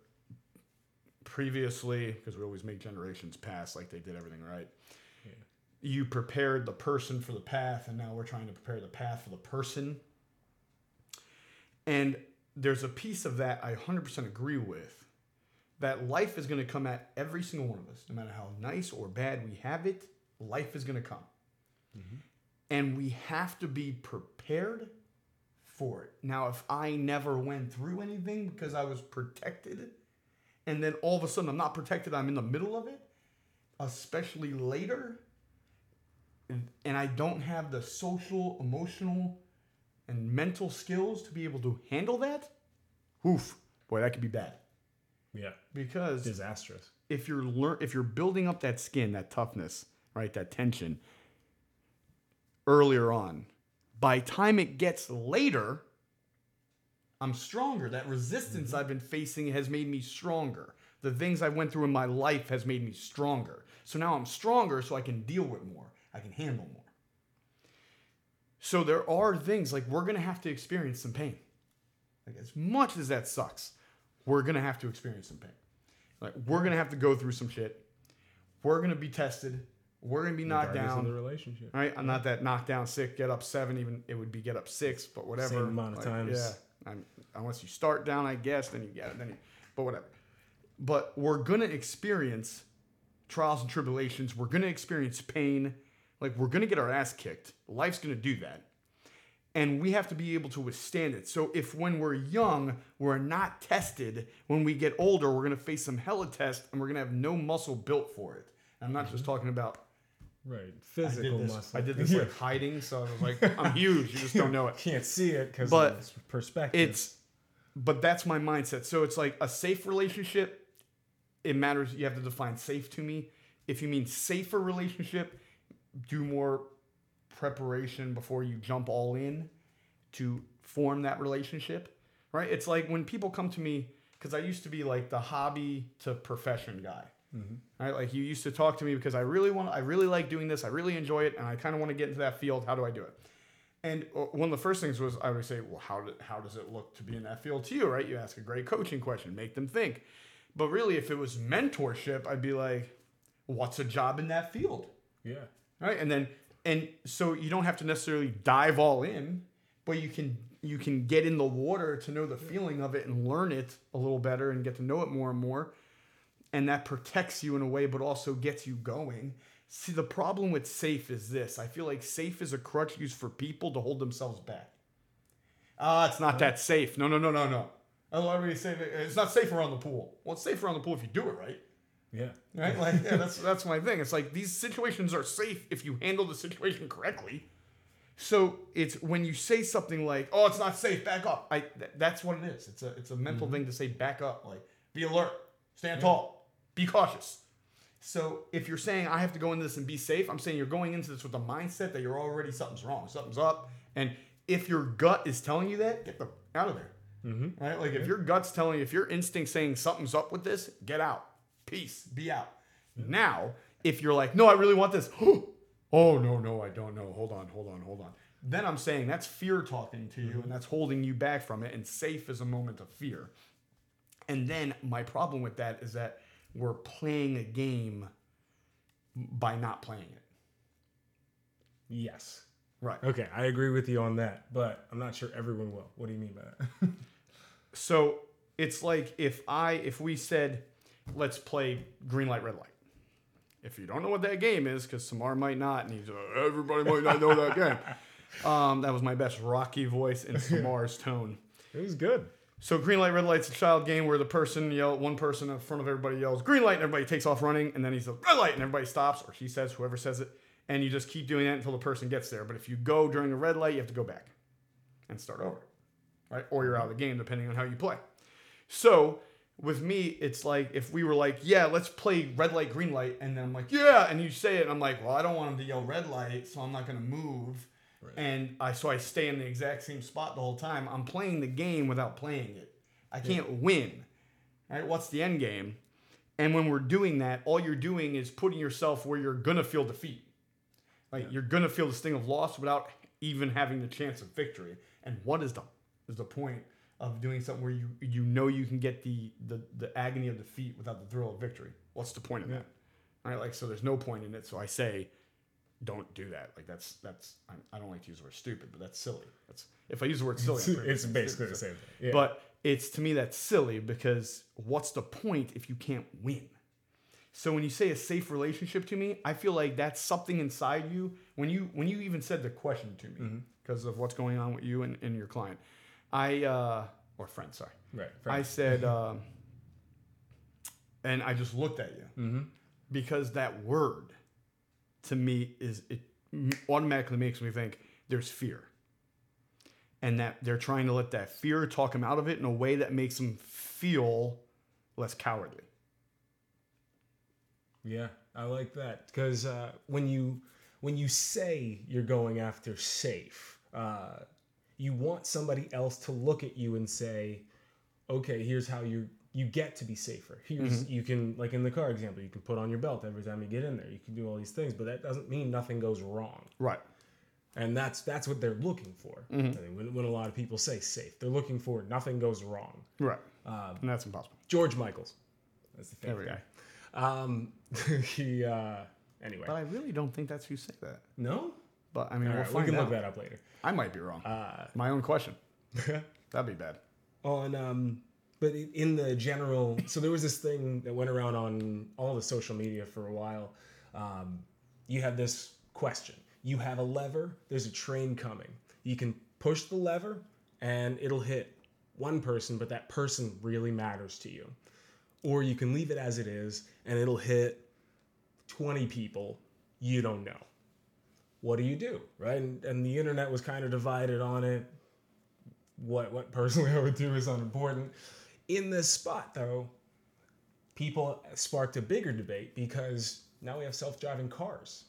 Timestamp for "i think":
369.31-369.77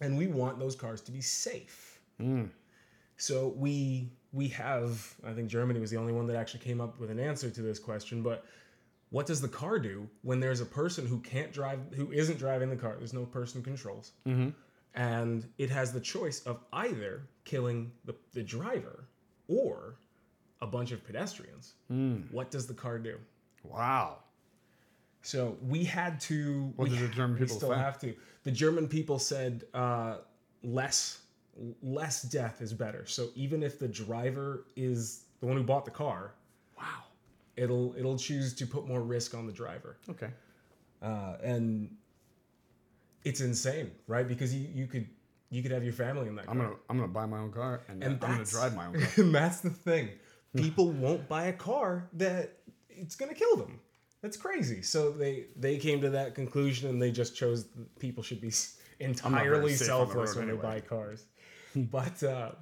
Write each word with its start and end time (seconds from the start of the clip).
and 0.00 0.18
we 0.18 0.26
want 0.26 0.58
those 0.58 0.74
cars 0.74 1.00
to 1.02 1.12
be 1.12 1.20
safe. 1.20 2.00
Mm. 2.20 2.50
So 3.16 3.54
we 3.56 4.10
we 4.32 4.48
have 4.48 5.14
I 5.24 5.32
think 5.32 5.48
Germany 5.48 5.78
was 5.78 5.90
the 5.90 5.98
only 5.98 6.12
one 6.12 6.26
that 6.26 6.36
actually 6.36 6.60
came 6.60 6.80
up 6.80 6.98
with 6.98 7.10
an 7.10 7.20
answer 7.20 7.50
to 7.50 7.62
this 7.62 7.78
question, 7.78 8.22
but 8.22 8.44
what 9.10 9.26
does 9.26 9.40
the 9.40 9.48
car 9.48 9.78
do 9.78 10.08
when 10.22 10.40
there's 10.40 10.60
a 10.60 10.66
person 10.66 11.06
who 11.06 11.20
can't 11.20 11.52
drive 11.52 11.80
who 11.94 12.10
isn't 12.10 12.38
driving 12.38 12.70
the 12.70 12.76
car? 12.76 12.96
There's 12.98 13.12
no 13.12 13.26
person 13.26 13.62
controls. 13.62 14.12
Mm-hmm. 14.26 14.50
And 14.94 15.46
it 15.58 15.70
has 15.70 15.92
the 15.92 16.00
choice 16.00 16.40
of 16.46 16.60
either 16.72 17.22
killing 17.44 17.92
the, 18.04 18.14
the 18.32 18.42
driver 18.42 19.04
or 19.48 19.96
a 20.60 20.66
bunch 20.66 20.92
of 20.92 21.04
pedestrians. 21.04 21.74
What 22.30 22.50
does 22.50 22.66
the 22.66 22.74
car 22.74 22.98
do? 22.98 23.16
wow 23.62 24.16
So 25.22 25.56
we 25.62 25.84
had 25.84 26.18
to. 26.22 26.72
What 26.76 26.88
we, 26.88 26.96
did 26.96 27.10
the 27.10 27.14
German 27.14 27.34
we 27.34 27.40
people 27.44 27.56
still 27.56 27.70
say? 27.72 27.78
have 27.78 27.98
to. 28.00 28.14
The 28.44 28.50
German 28.50 28.88
people 28.88 29.18
said 29.18 29.64
uh, 29.74 30.16
less 30.62 31.20
less 31.82 32.22
death 32.22 32.62
is 32.62 32.72
better. 32.72 33.04
So 33.06 33.28
even 33.34 33.62
if 33.62 33.78
the 33.78 33.88
driver 33.88 34.64
is 34.76 35.24
the 35.40 35.46
one 35.46 35.56
who 35.56 35.62
bought 35.62 35.84
the 35.84 35.90
car, 35.90 36.34
wow 36.78 36.84
it'll 37.56 37.94
it'll 37.98 38.16
choose 38.18 38.54
to 38.54 38.66
put 38.66 38.86
more 38.86 39.02
risk 39.02 39.34
on 39.34 39.46
the 39.46 39.52
driver. 39.52 39.98
okay 40.08 40.30
Uh, 41.02 41.36
and 41.42 41.90
it's 43.24 43.40
insane, 43.40 43.90
right? 44.06 44.26
Because 44.26 44.54
you, 44.54 44.68
you 44.72 44.86
could 44.86 45.06
you 45.50 45.62
could 45.62 45.72
have 45.72 45.82
your 45.82 45.92
family 45.92 46.28
in 46.28 46.36
that 46.36 46.44
i'm 46.48 46.56
gonna 46.58 46.74
i'm 46.88 46.96
gonna 46.96 47.08
buy 47.08 47.26
my 47.26 47.38
own 47.38 47.50
car 47.50 47.82
and, 47.88 48.04
and 48.04 48.24
i'm 48.24 48.30
gonna 48.32 48.44
drive 48.44 48.72
my 48.76 48.86
own 48.86 48.92
car 49.00 49.08
and 49.16 49.34
that's 49.34 49.60
the 49.60 49.70
thing. 49.70 50.08
People 50.56 50.90
won't 50.90 51.28
buy 51.28 51.46
a 51.46 51.52
car 51.52 52.08
that 52.14 52.58
it's 52.88 53.14
going 53.14 53.28
to 53.28 53.36
kill 53.36 53.56
them. 53.56 53.78
That's 54.20 54.36
crazy. 54.36 54.82
So 54.82 55.10
they 55.12 55.46
they 55.56 55.76
came 55.78 56.00
to 56.00 56.10
that 56.10 56.34
conclusion 56.34 56.90
and 56.90 57.00
they 57.00 57.10
just 57.10 57.36
chose 57.36 57.66
people 57.98 58.22
should 58.22 58.40
be 58.40 58.52
entirely 59.00 59.72
the 59.72 59.84
selfless 59.84 60.36
when 60.36 60.48
they 60.48 60.56
buy 60.56 60.80
cars. 60.80 61.24
but 61.76 62.22
uh, 62.22 62.52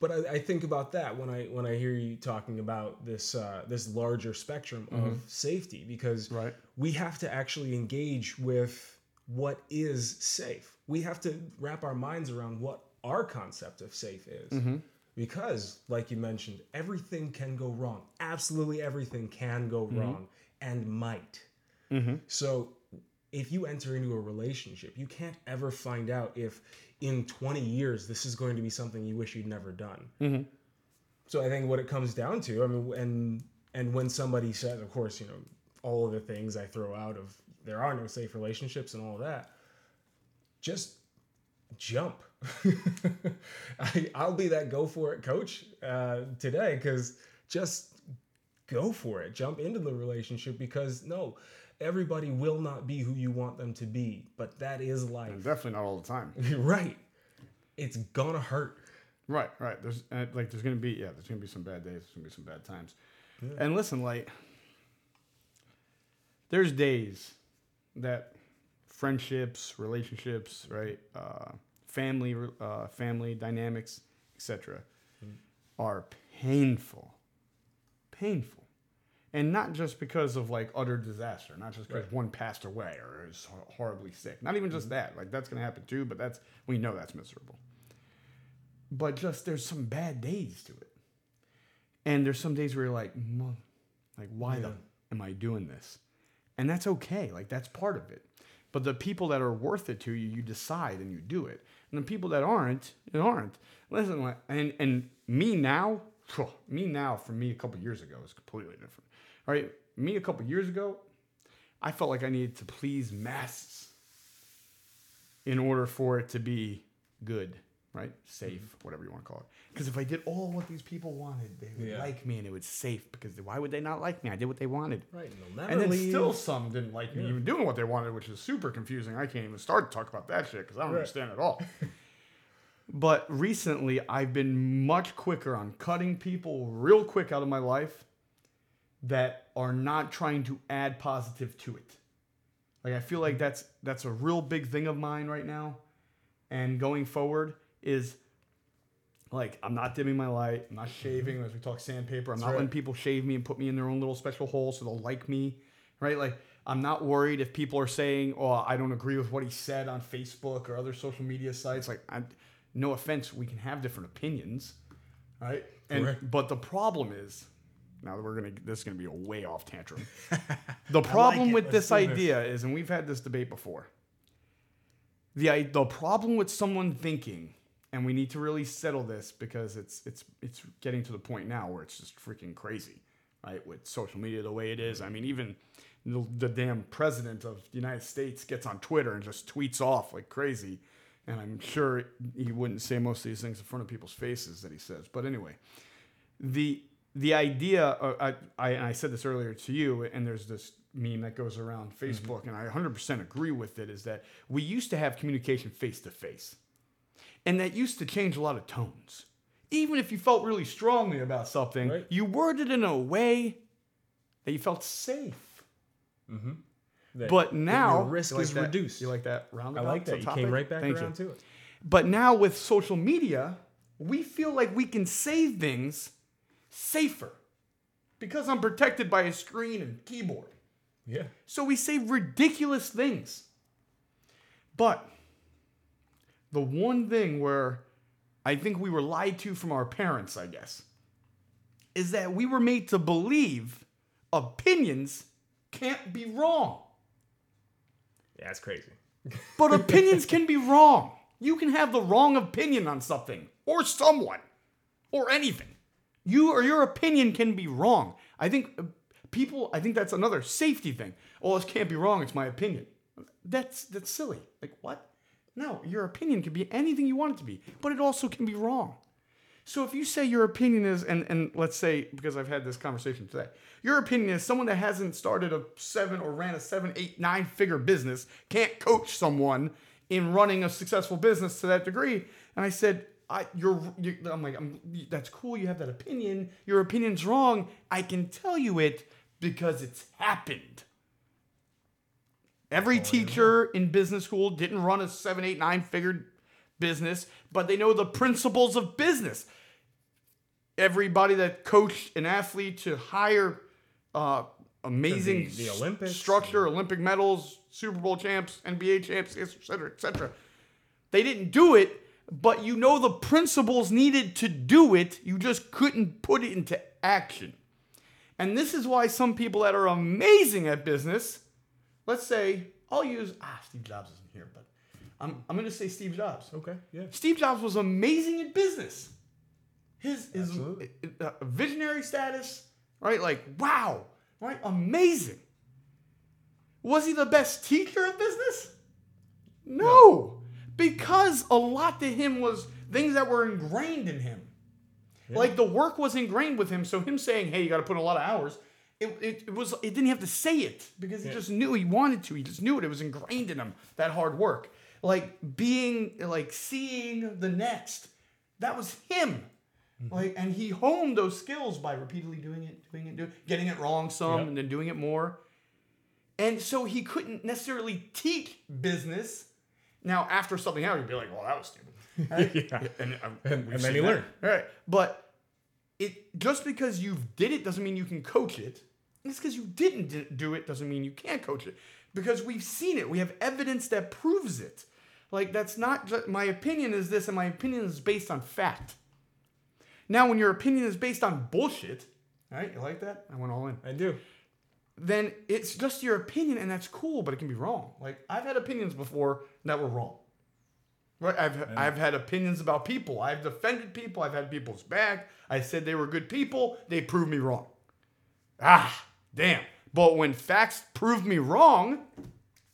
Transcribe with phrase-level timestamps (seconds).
[0.00, 3.34] but I, I think about that when I when I hear you talking about this
[3.34, 6.36] uh, this larger spectrum of safety because Mm-hmm.
[6.36, 6.54] Right.
[6.76, 8.91] we have to actually engage with
[9.34, 10.76] what is safe.
[10.86, 14.50] We have to wrap our minds around what our concept of safe is.
[14.52, 14.76] Mm-hmm.
[15.14, 19.98] because like you mentioned everything can go wrong absolutely everything can go mm-hmm.
[19.98, 20.28] wrong
[20.62, 21.40] and might
[21.90, 22.14] mm-hmm.
[22.28, 22.68] so
[23.30, 26.62] if you enter into a relationship you can't ever find out if
[27.02, 30.42] in 20 years this is going to be something you wish you'd never done mm-hmm.
[31.26, 33.42] so i think what it comes down to i mean and
[33.74, 35.40] and when somebody says of course you know
[35.82, 39.14] all of the things i throw out of there are no safe relationships and all
[39.14, 39.50] of that
[40.62, 40.94] just
[41.76, 42.22] jump.
[43.80, 47.98] I, I'll be that go for it coach uh, today because just
[48.68, 49.34] go for it.
[49.34, 51.36] Jump into the relationship because no,
[51.80, 55.44] everybody will not be who you want them to be, but that is life.
[55.44, 56.32] Definitely not all the time.
[56.58, 56.96] right.
[57.76, 58.78] It's gonna hurt.
[59.28, 59.80] Right, right.
[59.82, 61.92] There's uh, like there's gonna be yeah, there's gonna be some bad days.
[61.92, 62.94] There's gonna be some bad times.
[63.58, 64.28] And listen, like
[66.50, 67.34] there's days
[67.96, 68.34] that
[68.88, 71.52] friendships, relationships, right, uh,
[71.86, 74.00] family, uh, family dynamics,
[74.36, 74.80] etc.,
[75.78, 76.04] are
[76.40, 77.14] painful,
[78.10, 78.64] painful,
[79.32, 82.12] and not just because of like utter disaster, not just because Right.
[82.12, 84.42] one passed away or is horribly sick.
[84.42, 85.16] Not even just that.
[85.16, 87.58] Like that's gonna happen too, but that's we know that's miserable
[88.94, 90.90] but just there's some bad days to it.
[92.04, 93.56] And there's some days where you're like, "Mo-
[94.18, 94.74] like why the
[95.10, 95.98] am I doing this?
[96.62, 97.28] And that's okay.
[97.32, 98.24] Like that's part of it.
[98.70, 101.60] But the people that are worth it to you, you decide and you do it.
[101.90, 103.58] And the people that aren't, it aren't.
[103.90, 106.02] Listen, and and me now,
[106.68, 109.02] me now from me a couple years ago is completely different.
[109.48, 110.98] All right, me a couple years ago,
[111.82, 113.88] I felt like I needed to please masses
[115.44, 116.84] in order for it to be
[117.24, 117.56] good,
[117.94, 118.10] right?
[118.24, 118.66] Safe, mm-hmm.
[118.82, 119.46] whatever you want to call it.
[119.72, 121.98] Because if I did all what these people wanted, they would Yeah.
[121.98, 123.10] like me and it was safe.
[123.12, 124.30] Because why would they not like me?
[124.30, 125.04] I did what they wanted.
[125.12, 125.30] Right.
[125.30, 126.08] And And then leave.
[126.08, 129.16] still some didn't like me even doing what they wanted, which is super confusing.
[129.16, 130.98] I can't even start to talk about that shit because I don't Right.
[130.98, 131.62] understand at all.
[132.88, 138.04] but recently, I've been much quicker on cutting people real quick out of my life
[139.02, 141.96] that are not trying to add positive to it.
[142.84, 143.40] Like I feel like mm-hmm.
[143.40, 145.76] that's that's a real big thing of mine right now,
[146.50, 148.16] and going forward is
[149.30, 150.66] like I'm not dimming my light.
[150.70, 151.02] I'm not mm-hmm.
[151.02, 152.32] shaving as we talk sandpaper.
[152.32, 152.54] I'm not right.
[152.54, 155.00] letting people shave me and put me in their own little special hole so they'll
[155.00, 155.56] like me,
[156.00, 156.18] right?
[156.18, 159.50] Like I'm not worried if people are saying, "Oh, I don't agree with what he
[159.50, 162.22] said on Facebook or other social media sites." Like, I,
[162.74, 164.74] no offense, we can have different opinions,
[165.40, 165.64] right?
[165.90, 166.30] And Correct.
[166.30, 167.46] but the problem is,
[168.02, 170.06] now that we're gonna this is gonna be a way off tantrum.
[170.90, 171.54] the problem it.
[171.54, 172.12] with Let's this do this.
[172.12, 173.88] idea is, and we've had this debate before.
[175.34, 177.54] The the problem with someone thinking,
[177.92, 181.46] and we need to really settle this because it's it's it's getting to the point
[181.46, 183.02] now where it's just freaking crazy,
[183.46, 183.64] right?
[183.66, 185.54] With social media the way it is, I mean, even
[186.06, 190.12] the, the damn president of the United States gets on Twitter and just tweets off
[190.12, 190.80] like crazy,
[191.26, 192.04] and I'm sure
[192.36, 195.06] he wouldn't say most of these things in front of people's faces that he says.
[195.12, 195.56] But anyway,
[196.40, 196.82] the
[197.14, 201.22] the idea uh, I, I I said this earlier to you and there's this meme
[201.22, 204.98] that goes around Facebook and I 100% agree with it is that we used to
[204.98, 206.56] have communication face to face
[207.46, 209.26] and that used to change a lot of tones
[209.70, 212.06] even if you felt really strongly about something Right.
[212.10, 213.58] you worded it in a way
[214.44, 215.62] that you felt safe
[216.30, 216.52] mm-hmm.
[217.14, 219.00] That- but now risk like is that- reduced.
[219.00, 219.86] you like that roundabout?
[219.86, 220.18] I like that.
[220.18, 220.44] You topic?
[220.44, 221.26] came right back Thank around you.
[221.26, 221.40] to it.
[221.84, 223.58] But now with social media,
[223.98, 226.10] we feel like we can say things
[226.70, 227.32] safer
[228.18, 230.48] because I'm protected by a screen and keyboard.
[231.06, 231.24] Yeah.
[231.44, 233.44] So we say ridiculous things.
[234.76, 235.06] But
[236.52, 237.80] the one thing where
[238.44, 240.82] I think we were lied to from our parents, I guess,
[241.94, 243.84] is that we were made to believe
[244.32, 245.24] opinions
[245.70, 246.82] can't be wrong.
[248.38, 248.90] Yeah, that's crazy.
[249.58, 251.12] But opinions can be wrong.
[251.38, 254.40] You can have the wrong opinion on something or someone
[255.12, 255.68] or anything.
[256.24, 258.14] You or your opinion can be wrong.
[258.38, 258.84] I think uh,
[259.30, 261.14] people, I think that's another safety thing.
[261.40, 262.22] Oh, this can't be wrong.
[262.22, 262.86] It's my opinion.
[263.44, 264.38] That's that's silly.
[264.60, 265.11] Like what?
[265.54, 268.46] No, your opinion can be anything you want it to be, but it also can
[268.46, 268.94] be wrong.
[269.64, 272.76] So if you say your opinion is, and, and let's say, because I've had this
[272.76, 273.46] conversation today,
[273.82, 277.44] your opinion is someone that hasn't started a seven or ran a seven, eight, nine
[277.44, 279.70] figure business can't coach someone
[280.10, 282.24] in running a successful business to that degree.
[282.56, 285.56] And I said, I, you're, you I'm like, I'm, that's cool.
[285.56, 286.50] You have that opinion.
[286.66, 287.68] Your opinion's wrong.
[287.90, 289.10] I can tell you it
[289.40, 290.84] because it's happened.
[292.72, 296.26] Every teacher in business school didn't run a seven, eight, nine figure
[296.80, 299.46] business, but they know the principles of business.
[300.78, 303.60] Everybody that coached an athlete to higher,
[304.14, 304.44] uh,
[304.82, 306.16] amazing the s- Olympics.
[306.16, 310.30] structure, Olympic medals, Super Bowl champs, NBA champs, et cetera, et cetera.
[311.10, 311.98] They didn't do it
[312.30, 316.80] but you know the principles needed to do it, you just couldn't put it into
[317.04, 317.52] action.
[318.38, 321.40] And this is why some people that are amazing at business,
[322.06, 324.64] let's say, I'll use, ah, Steve Jobs isn't here, but
[325.20, 326.50] I'm, I'm going to say Steve Jobs.
[326.52, 326.74] Okay.
[326.92, 327.04] Yeah.
[327.10, 329.10] Steve Jobs was amazing at business.
[329.98, 330.58] His, his
[331.20, 332.66] uh, visionary status,
[333.00, 333.20] right?
[333.20, 334.06] Like, wow,
[334.40, 334.58] right?
[334.64, 335.38] Amazing.
[336.82, 338.74] Was he the best teacher of business?
[339.64, 340.42] No,
[340.76, 344.40] because a lot to him was things that were ingrained in him.
[345.28, 347.92] Like the work was ingrained with him, so him saying, "Hey, you got to put
[347.92, 348.58] in a lot of hours,"
[349.02, 351.34] it, it, it was it didn't have to say it because he Yeah.
[351.34, 352.34] just knew he wanted to.
[352.34, 352.84] He just knew it.
[352.84, 354.72] It was ingrained in him that hard work.
[355.02, 358.08] Like being like seeing the next,
[358.60, 359.44] that was him.
[360.10, 363.78] Like, and he honed those skills by repeatedly doing it, doing it, doing, getting it
[363.78, 364.48] wrong some, Yep.
[364.48, 365.38] and then doing it more.
[366.38, 369.44] And so he couldn't necessarily teach business.
[370.02, 371.88] Now, after something out, he'd be like, "Well, that was stupid."
[372.30, 372.54] Right?
[372.54, 372.88] Yeah.
[372.98, 374.08] And, uh, And- and then seen you that.
[374.08, 374.24] learn.
[374.40, 374.64] Right.
[374.88, 375.32] But
[375.98, 378.82] it just because you did it doesn't mean you can coach it.
[379.26, 381.76] Just because you didn't do it doesn't mean you can't coach it.
[382.14, 383.08] Because we've seen it.
[383.08, 384.84] We have evidence that proves it.
[385.30, 388.94] Like that's not just my opinion is this, and my opinion is based on fact.
[390.08, 392.04] Now, when your opinion is based on bullshit,
[392.50, 392.70] right?
[392.74, 393.24] You like that?
[393.32, 394.16] I went all in I do.
[394.98, 398.44] then it's just your opinion and that's cool but it can be wrong like i've
[398.44, 400.16] had opinions before that were wrong
[401.18, 405.60] right i've i've had opinions about people i've defended people i've had people's back i
[405.62, 407.66] said they were good people they proved me wrong
[408.60, 409.04] ah
[409.34, 409.62] damn
[409.94, 411.98] but when facts proved me wrong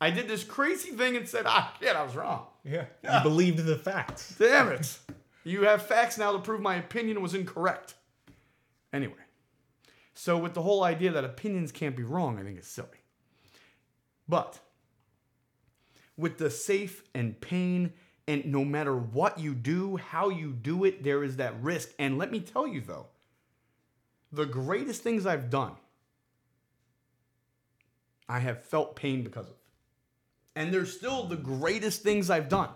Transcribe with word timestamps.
i 0.00 0.10
did 0.10 0.28
this 0.28 0.44
crazy 0.44 0.90
thing 0.90 1.16
and 1.16 1.28
said 1.28 1.44
ah 1.46 1.74
shit 1.80 1.94
i 1.96 2.02
was 2.02 2.14
wrong 2.16 2.46
Yeah. 2.64 2.86
You 3.02 3.22
believed 3.22 3.64
the 3.64 3.76
facts. 3.76 4.34
damn 4.38 4.68
it 4.68 4.98
you 5.44 5.62
have 5.64 5.82
facts 5.82 6.18
now 6.18 6.32
to 6.32 6.38
prove 6.38 6.60
my 6.60 6.76
opinion 6.76 7.20
was 7.22 7.34
incorrect 7.34 7.94
anyway 8.92 9.14
so 10.14 10.36
with 10.36 10.54
the 10.54 10.62
whole 10.62 10.82
idea 10.82 11.12
that 11.12 11.24
opinions 11.24 11.70
can't 11.70 11.94
be 11.94 12.02
wrong, 12.02 12.40
I 12.40 12.42
think 12.42 12.58
it's 12.58 12.66
silly. 12.66 12.88
But 14.28 14.58
with 16.16 16.38
the 16.38 16.50
safe 16.50 17.04
and 17.14 17.40
pain, 17.40 17.92
and 18.26 18.44
no 18.46 18.64
matter 18.64 18.96
what 18.96 19.38
you 19.38 19.54
do, 19.54 19.96
how 19.96 20.28
you 20.28 20.50
do 20.52 20.82
it, 20.82 21.04
there 21.04 21.22
is 21.22 21.36
that 21.36 21.54
risk. 21.62 21.90
And 22.00 22.18
let 22.18 22.32
me 22.32 22.40
tell 22.40 22.66
you 22.66 22.80
though, 22.80 23.06
the 24.32 24.44
greatest 24.44 25.04
things 25.04 25.24
I've 25.24 25.50
done, 25.50 25.74
I 28.28 28.40
have 28.40 28.64
felt 28.64 28.96
pain 28.96 29.22
because 29.22 29.48
of. 29.48 29.54
And 30.54 30.72
they're 30.72 30.86
still 30.86 31.24
the 31.24 31.36
greatest 31.36 32.02
things 32.02 32.30
I've 32.30 32.48
done. 32.48 32.70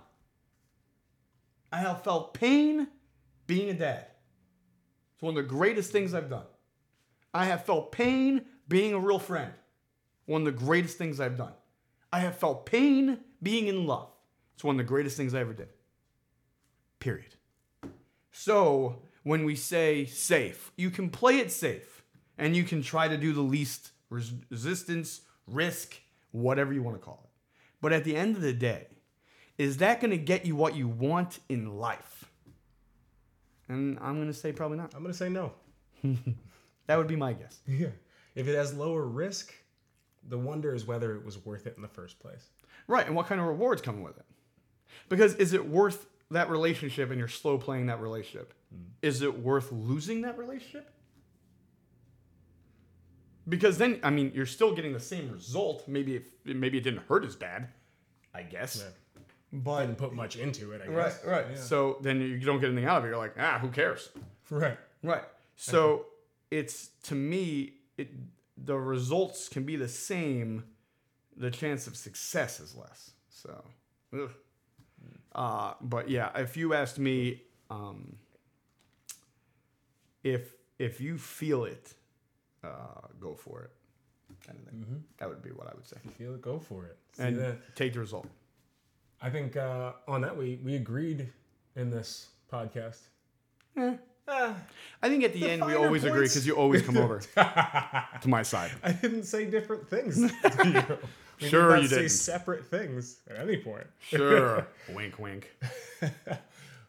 I 1.72 1.78
have 1.78 2.04
felt 2.04 2.34
pain 2.34 2.88
being 3.46 3.70
a 3.70 3.74
dad. 3.74 4.06
It's 5.14 5.22
one 5.22 5.36
of 5.36 5.42
the 5.42 5.48
greatest 5.48 5.90
things 5.90 6.14
I've 6.14 6.30
done. 6.30 6.46
I 7.34 7.46
have 7.46 7.64
felt 7.64 7.92
pain 7.92 8.44
being 8.68 8.92
a 8.92 8.98
real 8.98 9.18
friend. 9.18 9.52
One 10.26 10.42
of 10.42 10.46
the 10.46 10.64
greatest 10.64 10.98
things 10.98 11.18
I've 11.18 11.36
done. 11.36 11.52
I 12.12 12.20
have 12.20 12.36
felt 12.36 12.66
pain 12.66 13.18
being 13.42 13.66
in 13.66 13.86
love. 13.86 14.10
It's 14.54 14.62
one 14.62 14.76
of 14.76 14.78
the 14.78 14.88
greatest 14.88 15.16
things 15.16 15.34
I 15.34 15.40
ever 15.40 15.54
did. 15.54 15.68
Period. 17.00 17.34
So 18.30 19.02
when 19.22 19.44
we 19.44 19.56
say 19.56 20.04
safe, 20.04 20.72
you 20.76 20.90
can 20.90 21.10
play 21.10 21.38
it 21.38 21.50
safe 21.50 22.04
and 22.38 22.54
you 22.54 22.64
can 22.64 22.82
try 22.82 23.08
to 23.08 23.16
do 23.16 23.32
the 23.32 23.40
least 23.40 23.92
res- 24.10 24.32
resistance, 24.50 25.22
risk, 25.52 26.00
whatever 26.32 26.72
you 26.72 26.82
want 26.82 26.96
to 26.98 27.04
call 27.04 27.20
it. 27.24 27.30
But 27.80 27.92
at 27.92 28.04
the 28.04 28.16
end 28.16 28.36
of 28.36 28.42
the 28.42 28.52
day, 28.52 28.86
is 29.58 29.78
that 29.78 30.00
going 30.00 30.10
to 30.10 30.18
get 30.18 30.46
you 30.46 30.56
what 30.56 30.76
you 30.76 30.88
want 30.88 31.40
in 31.48 31.78
life? 31.78 32.30
And 33.68 33.98
I'm 34.00 34.16
going 34.16 34.28
to 34.28 34.34
say 34.34 34.52
probably 34.52 34.78
not. 34.78 34.94
I'm 34.94 35.02
gonna 35.02 35.14
say 35.14 35.28
no. 35.28 35.52
That 36.86 36.98
would 36.98 37.06
be 37.06 37.16
my 37.16 37.32
guess. 37.32 37.60
Yeah. 37.66 37.88
If 38.34 38.48
it 38.48 38.54
has 38.54 38.74
lower 38.74 39.04
risk, 39.06 39.52
the 40.28 40.38
wonder 40.38 40.74
is 40.74 40.86
whether 40.86 41.14
it 41.14 41.24
was 41.24 41.44
worth 41.44 41.66
it 41.66 41.74
in 41.76 41.82
the 41.82 41.88
first 41.88 42.18
place. 42.18 42.48
Right, 42.86 43.06
and 43.06 43.14
what 43.14 43.26
kind 43.26 43.40
of 43.40 43.46
rewards 43.46 43.82
come 43.82 44.02
with 44.02 44.16
it? 44.16 44.24
Because 45.08 45.34
is 45.34 45.52
it 45.52 45.68
worth 45.68 46.06
that 46.30 46.48
relationship 46.48 47.10
and 47.10 47.18
you're 47.18 47.28
slow 47.28 47.58
playing 47.58 47.86
that 47.86 48.00
relationship? 48.00 48.54
Mm. 48.74 48.84
Is 49.02 49.20
it 49.20 49.38
worth 49.40 49.70
losing 49.70 50.22
that 50.22 50.38
relationship? 50.38 50.90
Because 53.48 53.78
then, 53.78 53.98
I 54.02 54.10
mean, 54.10 54.32
you're 54.34 54.46
still 54.46 54.74
getting 54.74 54.92
the 54.92 55.00
same 55.00 55.30
result. 55.30 55.88
Maybe 55.88 56.16
if 56.16 56.24
maybe 56.44 56.78
it 56.78 56.84
didn't 56.84 57.02
hurt 57.08 57.24
as 57.24 57.34
bad, 57.36 57.68
I 58.34 58.42
guess. 58.42 58.76
Yeah. 58.84 58.90
But 59.54 59.80
Didn't 59.82 59.98
put 59.98 60.14
much 60.14 60.36
into 60.36 60.72
it, 60.72 60.80
I 60.82 60.88
right, 60.88 61.04
guess. 61.08 61.24
right. 61.26 61.44
Yeah. 61.50 61.56
So 61.60 61.98
then 62.00 62.20
you 62.20 62.38
don't 62.38 62.58
get 62.60 62.68
anything 62.70 62.86
out 62.86 62.98
of 62.98 63.04
it. 63.04 63.08
You're 63.08 63.18
like, 63.18 63.34
ah, 63.38 63.58
who 63.60 63.68
cares? 63.68 64.08
Right. 64.48 64.78
Right. 65.02 65.24
So 65.56 66.06
it's 66.50 66.88
to 67.04 67.14
me, 67.14 67.74
it 67.98 68.08
the 68.56 68.76
results 68.78 69.48
can 69.48 69.64
be 69.64 69.76
the 69.76 69.88
same. 69.88 70.64
The 71.36 71.50
chance 71.50 71.86
of 71.86 71.96
success 71.96 72.60
is 72.60 72.74
less. 72.76 73.10
So, 73.28 73.64
ugh. 74.14 74.30
uh, 75.34 75.74
but 75.80 76.08
yeah, 76.08 76.30
if 76.38 76.56
you 76.56 76.74
asked 76.74 76.98
me, 76.98 77.42
um, 77.70 78.16
if 80.22 80.54
if 80.78 81.00
you 81.00 81.18
feel 81.18 81.64
it, 81.64 81.94
uh, 82.64 82.68
go 83.20 83.34
for 83.34 83.62
it. 83.62 83.70
Kind 84.46 84.58
of 84.58 84.64
thing. 84.70 85.04
That 85.18 85.28
would 85.28 85.42
be 85.42 85.50
what 85.50 85.66
I 85.68 85.74
would 85.74 85.86
say. 85.86 85.96
If 85.98 86.04
you 86.06 86.10
feel 86.12 86.34
it, 86.34 86.42
go 86.42 86.58
for 86.58 86.86
it. 86.86 86.96
See, 87.12 87.22
And 87.24 87.36
the- 87.36 87.56
take 87.74 87.92
the 87.92 88.00
result. 88.00 88.26
I 89.20 89.30
think 89.30 89.56
uh, 89.56 89.92
on 90.08 90.20
that 90.22 90.36
we 90.36 90.58
we 90.64 90.74
agreed 90.76 91.28
in 91.76 91.90
this 91.90 92.28
podcast. 92.52 92.98
Eh. 93.76 93.94
Ah, 94.28 94.54
I 95.02 95.08
think 95.08 95.24
at 95.24 95.32
the, 95.32 95.40
The 95.40 95.50
end 95.50 95.62
we 95.66 95.72
finer 95.72 95.84
always 95.84 96.04
agree 96.04 96.22
because 96.28 96.46
you 96.46 96.54
always 96.56 96.82
come 96.82 96.96
over 96.96 97.20
to 98.22 98.28
my 98.28 98.42
side. 98.42 98.70
I 98.82 98.92
didn't 98.92 99.24
say 99.24 99.46
different 99.46 99.88
things. 99.90 100.16
to 100.42 100.68
you. 100.68 100.98
We 101.40 101.48
Sure 101.48 101.74
did 101.76 101.82
you 101.84 101.88
didn't. 101.88 102.08
Say 102.10 102.32
separate 102.32 102.64
things 102.66 103.20
at 103.28 103.38
any 103.38 103.56
point. 103.58 103.86
Sure. 104.00 104.66
wink, 104.94 105.18
wink. 105.18 105.50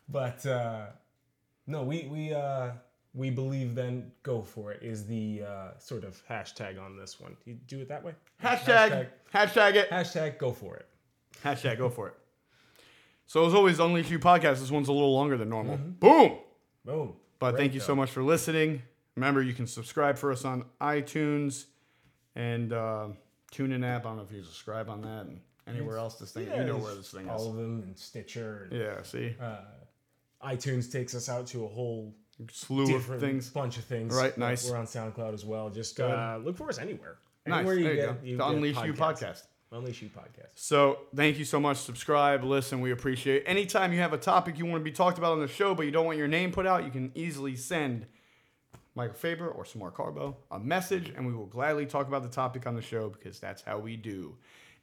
But 0.09 0.45
uh, 0.45 0.85
no, 1.67 1.83
we 1.83 2.07
we 2.11 2.33
uh, 2.33 2.71
we 3.13 3.29
believe 3.29 3.75
then 3.75 4.11
go 4.23 4.41
for 4.41 4.71
it 4.71 4.81
is 4.81 5.05
the 5.05 5.43
uh, 5.47 5.77
sort 5.77 6.03
of 6.03 6.21
hashtag 6.27 6.83
on 6.83 6.97
this 6.97 7.19
one. 7.19 7.37
You 7.45 7.55
do 7.67 7.79
it 7.79 7.87
that 7.89 8.03
way. 8.03 8.13
Hashtag, 8.43 9.07
hashtag 9.33 9.75
it. 9.75 9.89
hashtag 9.91 10.37
go 10.37 10.51
for 10.51 10.75
it. 10.77 10.87
Hashtag 11.43 11.77
go 11.77 11.89
for 11.89 12.07
it. 12.09 12.15
So 13.25 13.45
as 13.45 13.53
always, 13.53 13.79
Unleash 13.79 14.09
You 14.09 14.19
podcast. 14.19 14.59
This 14.59 14.71
one's 14.71 14.87
a 14.87 14.93
little 14.93 15.13
longer 15.13 15.37
than 15.37 15.49
normal. 15.49 15.77
Boom. 15.77 16.37
Boom. 16.85 17.13
But 17.39 17.51
Great, 17.51 17.59
thank 17.61 17.73
you 17.73 17.79
though. 17.79 17.85
so 17.87 17.95
much 17.95 18.09
for 18.11 18.23
listening. 18.23 18.81
Remember, 19.15 19.41
you 19.41 19.53
can 19.53 19.67
subscribe 19.67 20.17
for 20.17 20.31
us 20.31 20.43
on 20.43 20.65
iTunes 20.81 21.65
and 22.35 22.73
uh, 22.73 23.07
TuneIn 23.51 23.85
app. 23.85 24.05
I 24.05 24.09
don't 24.09 24.17
know 24.17 24.23
if 24.23 24.31
you 24.31 24.43
subscribe 24.43 24.89
on 24.89 25.01
that 25.03 25.25
and 25.27 25.39
anywhere 25.67 25.97
else. 25.97 26.15
This 26.15 26.31
thing, 26.31 26.47
you 26.47 26.63
know 26.63 26.77
where 26.77 26.95
this 26.95 27.11
thing 27.11 27.29
all 27.29 27.35
is. 27.35 27.41
All 27.43 27.49
of 27.51 27.55
them 27.57 27.83
and 27.83 27.97
Stitcher. 27.97 28.67
And, 28.71 28.79
Yeah. 28.81 29.01
See, 29.03 29.35
uh, 29.39 29.57
iTunes 30.43 30.91
takes 30.91 31.13
us 31.15 31.29
out 31.29 31.45
to 31.47 31.65
a 31.65 31.67
whole 31.67 32.13
slew 32.51 32.83
of 32.83 32.89
different 32.89 33.21
things. 33.21 33.49
bunch 33.49 33.77
of 33.77 33.83
things. 33.85 34.13
Right, 34.13 34.37
nice. 34.37 34.69
We're 34.69 34.77
on 34.77 34.85
SoundCloud 34.85 35.33
as 35.33 35.45
well. 35.45 35.69
Just 35.69 35.99
uh, 35.99 36.39
look 36.43 36.57
for 36.57 36.69
us 36.69 36.77
anywhere. 36.79 37.17
Nice. 37.45 37.59
Anywhere 37.59 37.75
There 37.75 37.83
you 37.83 37.89
you 37.89 37.95
get, 37.95 38.21
go. 38.21 38.27
you 38.27 38.37
the 38.37 38.47
Unleash 38.47 38.83
You 38.83 38.93
podcast. 38.93 39.43
Unleash 39.71 40.01
You 40.01 40.09
podcast. 40.09 40.49
So 40.55 40.99
thank 41.15 41.37
you 41.39 41.45
so 41.45 41.59
much. 41.59 41.77
Subscribe, 41.77 42.43
listen. 42.43 42.79
We 42.79 42.91
appreciate 42.91 43.37
it. 43.37 43.43
Anytime 43.47 43.91
you 43.91 43.99
have 43.99 44.13
a 44.13 44.17
topic 44.17 44.57
you 44.57 44.65
want 44.65 44.79
to 44.79 44.83
be 44.83 44.91
talked 44.91 45.17
about 45.17 45.33
on 45.33 45.39
the 45.39 45.47
show, 45.47 45.73
but 45.75 45.83
you 45.85 45.91
don't 45.91 46.05
want 46.05 46.17
your 46.17 46.27
name 46.27 46.51
put 46.51 46.65
out, 46.67 46.83
you 46.85 46.91
can 46.91 47.11
easily 47.15 47.55
send 47.55 48.05
Michael 48.95 49.15
Faber 49.15 49.47
or 49.47 49.65
Samar 49.65 49.89
Carbo 49.91 50.37
a 50.51 50.59
message, 50.59 51.11
and 51.15 51.25
we 51.25 51.33
will 51.33 51.47
gladly 51.47 51.85
talk 51.85 52.07
about 52.07 52.21
the 52.23 52.29
topic 52.29 52.67
on 52.67 52.75
the 52.75 52.81
show 52.81 53.09
because 53.09 53.39
that's 53.39 53.61
how 53.63 53.79
we 53.79 53.97
do. 53.97 54.35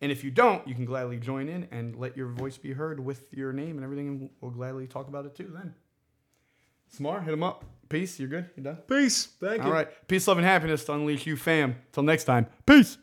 And 0.03 0.11
if 0.11 0.24
you 0.24 0.30
don't, 0.30 0.66
you 0.66 0.74
can 0.74 0.84
gladly 0.84 1.18
join 1.18 1.48
in 1.48 1.68
and 1.70 1.94
let 1.94 2.16
your 2.16 2.28
voice 2.28 2.57
be 2.57 2.72
heard 2.72 2.98
with 2.98 3.26
your 3.32 3.53
name 3.53 3.76
and 3.76 3.84
everything, 3.84 4.09
and 4.09 4.30
we'll 4.40 4.51
gladly 4.51 4.86
talk 4.86 5.09
about 5.09 5.26
it 5.26 5.34
too 5.36 5.51
then. 5.55 5.74
Smart, 6.91 7.24
hit 7.24 7.32
him 7.32 7.43
up. 7.43 7.64
Peace. 7.88 8.20
You're 8.20 8.28
good. 8.28 8.51
You're 8.57 8.64
done? 8.64 8.76
Peace. 8.88 9.26
Thank 9.41 9.59
you. 9.59 9.64
All 9.64 9.72
right. 9.72 9.88
Peace, 10.07 10.26
love, 10.28 10.38
and 10.38 10.47
happiness 10.47 10.84
to 10.84 10.93
Unleash 10.93 11.26
You 11.26 11.36
fam. 11.36 11.76
Till 11.93 12.05
next 12.05 12.24
time. 12.24 12.47
Peace. 12.66 12.99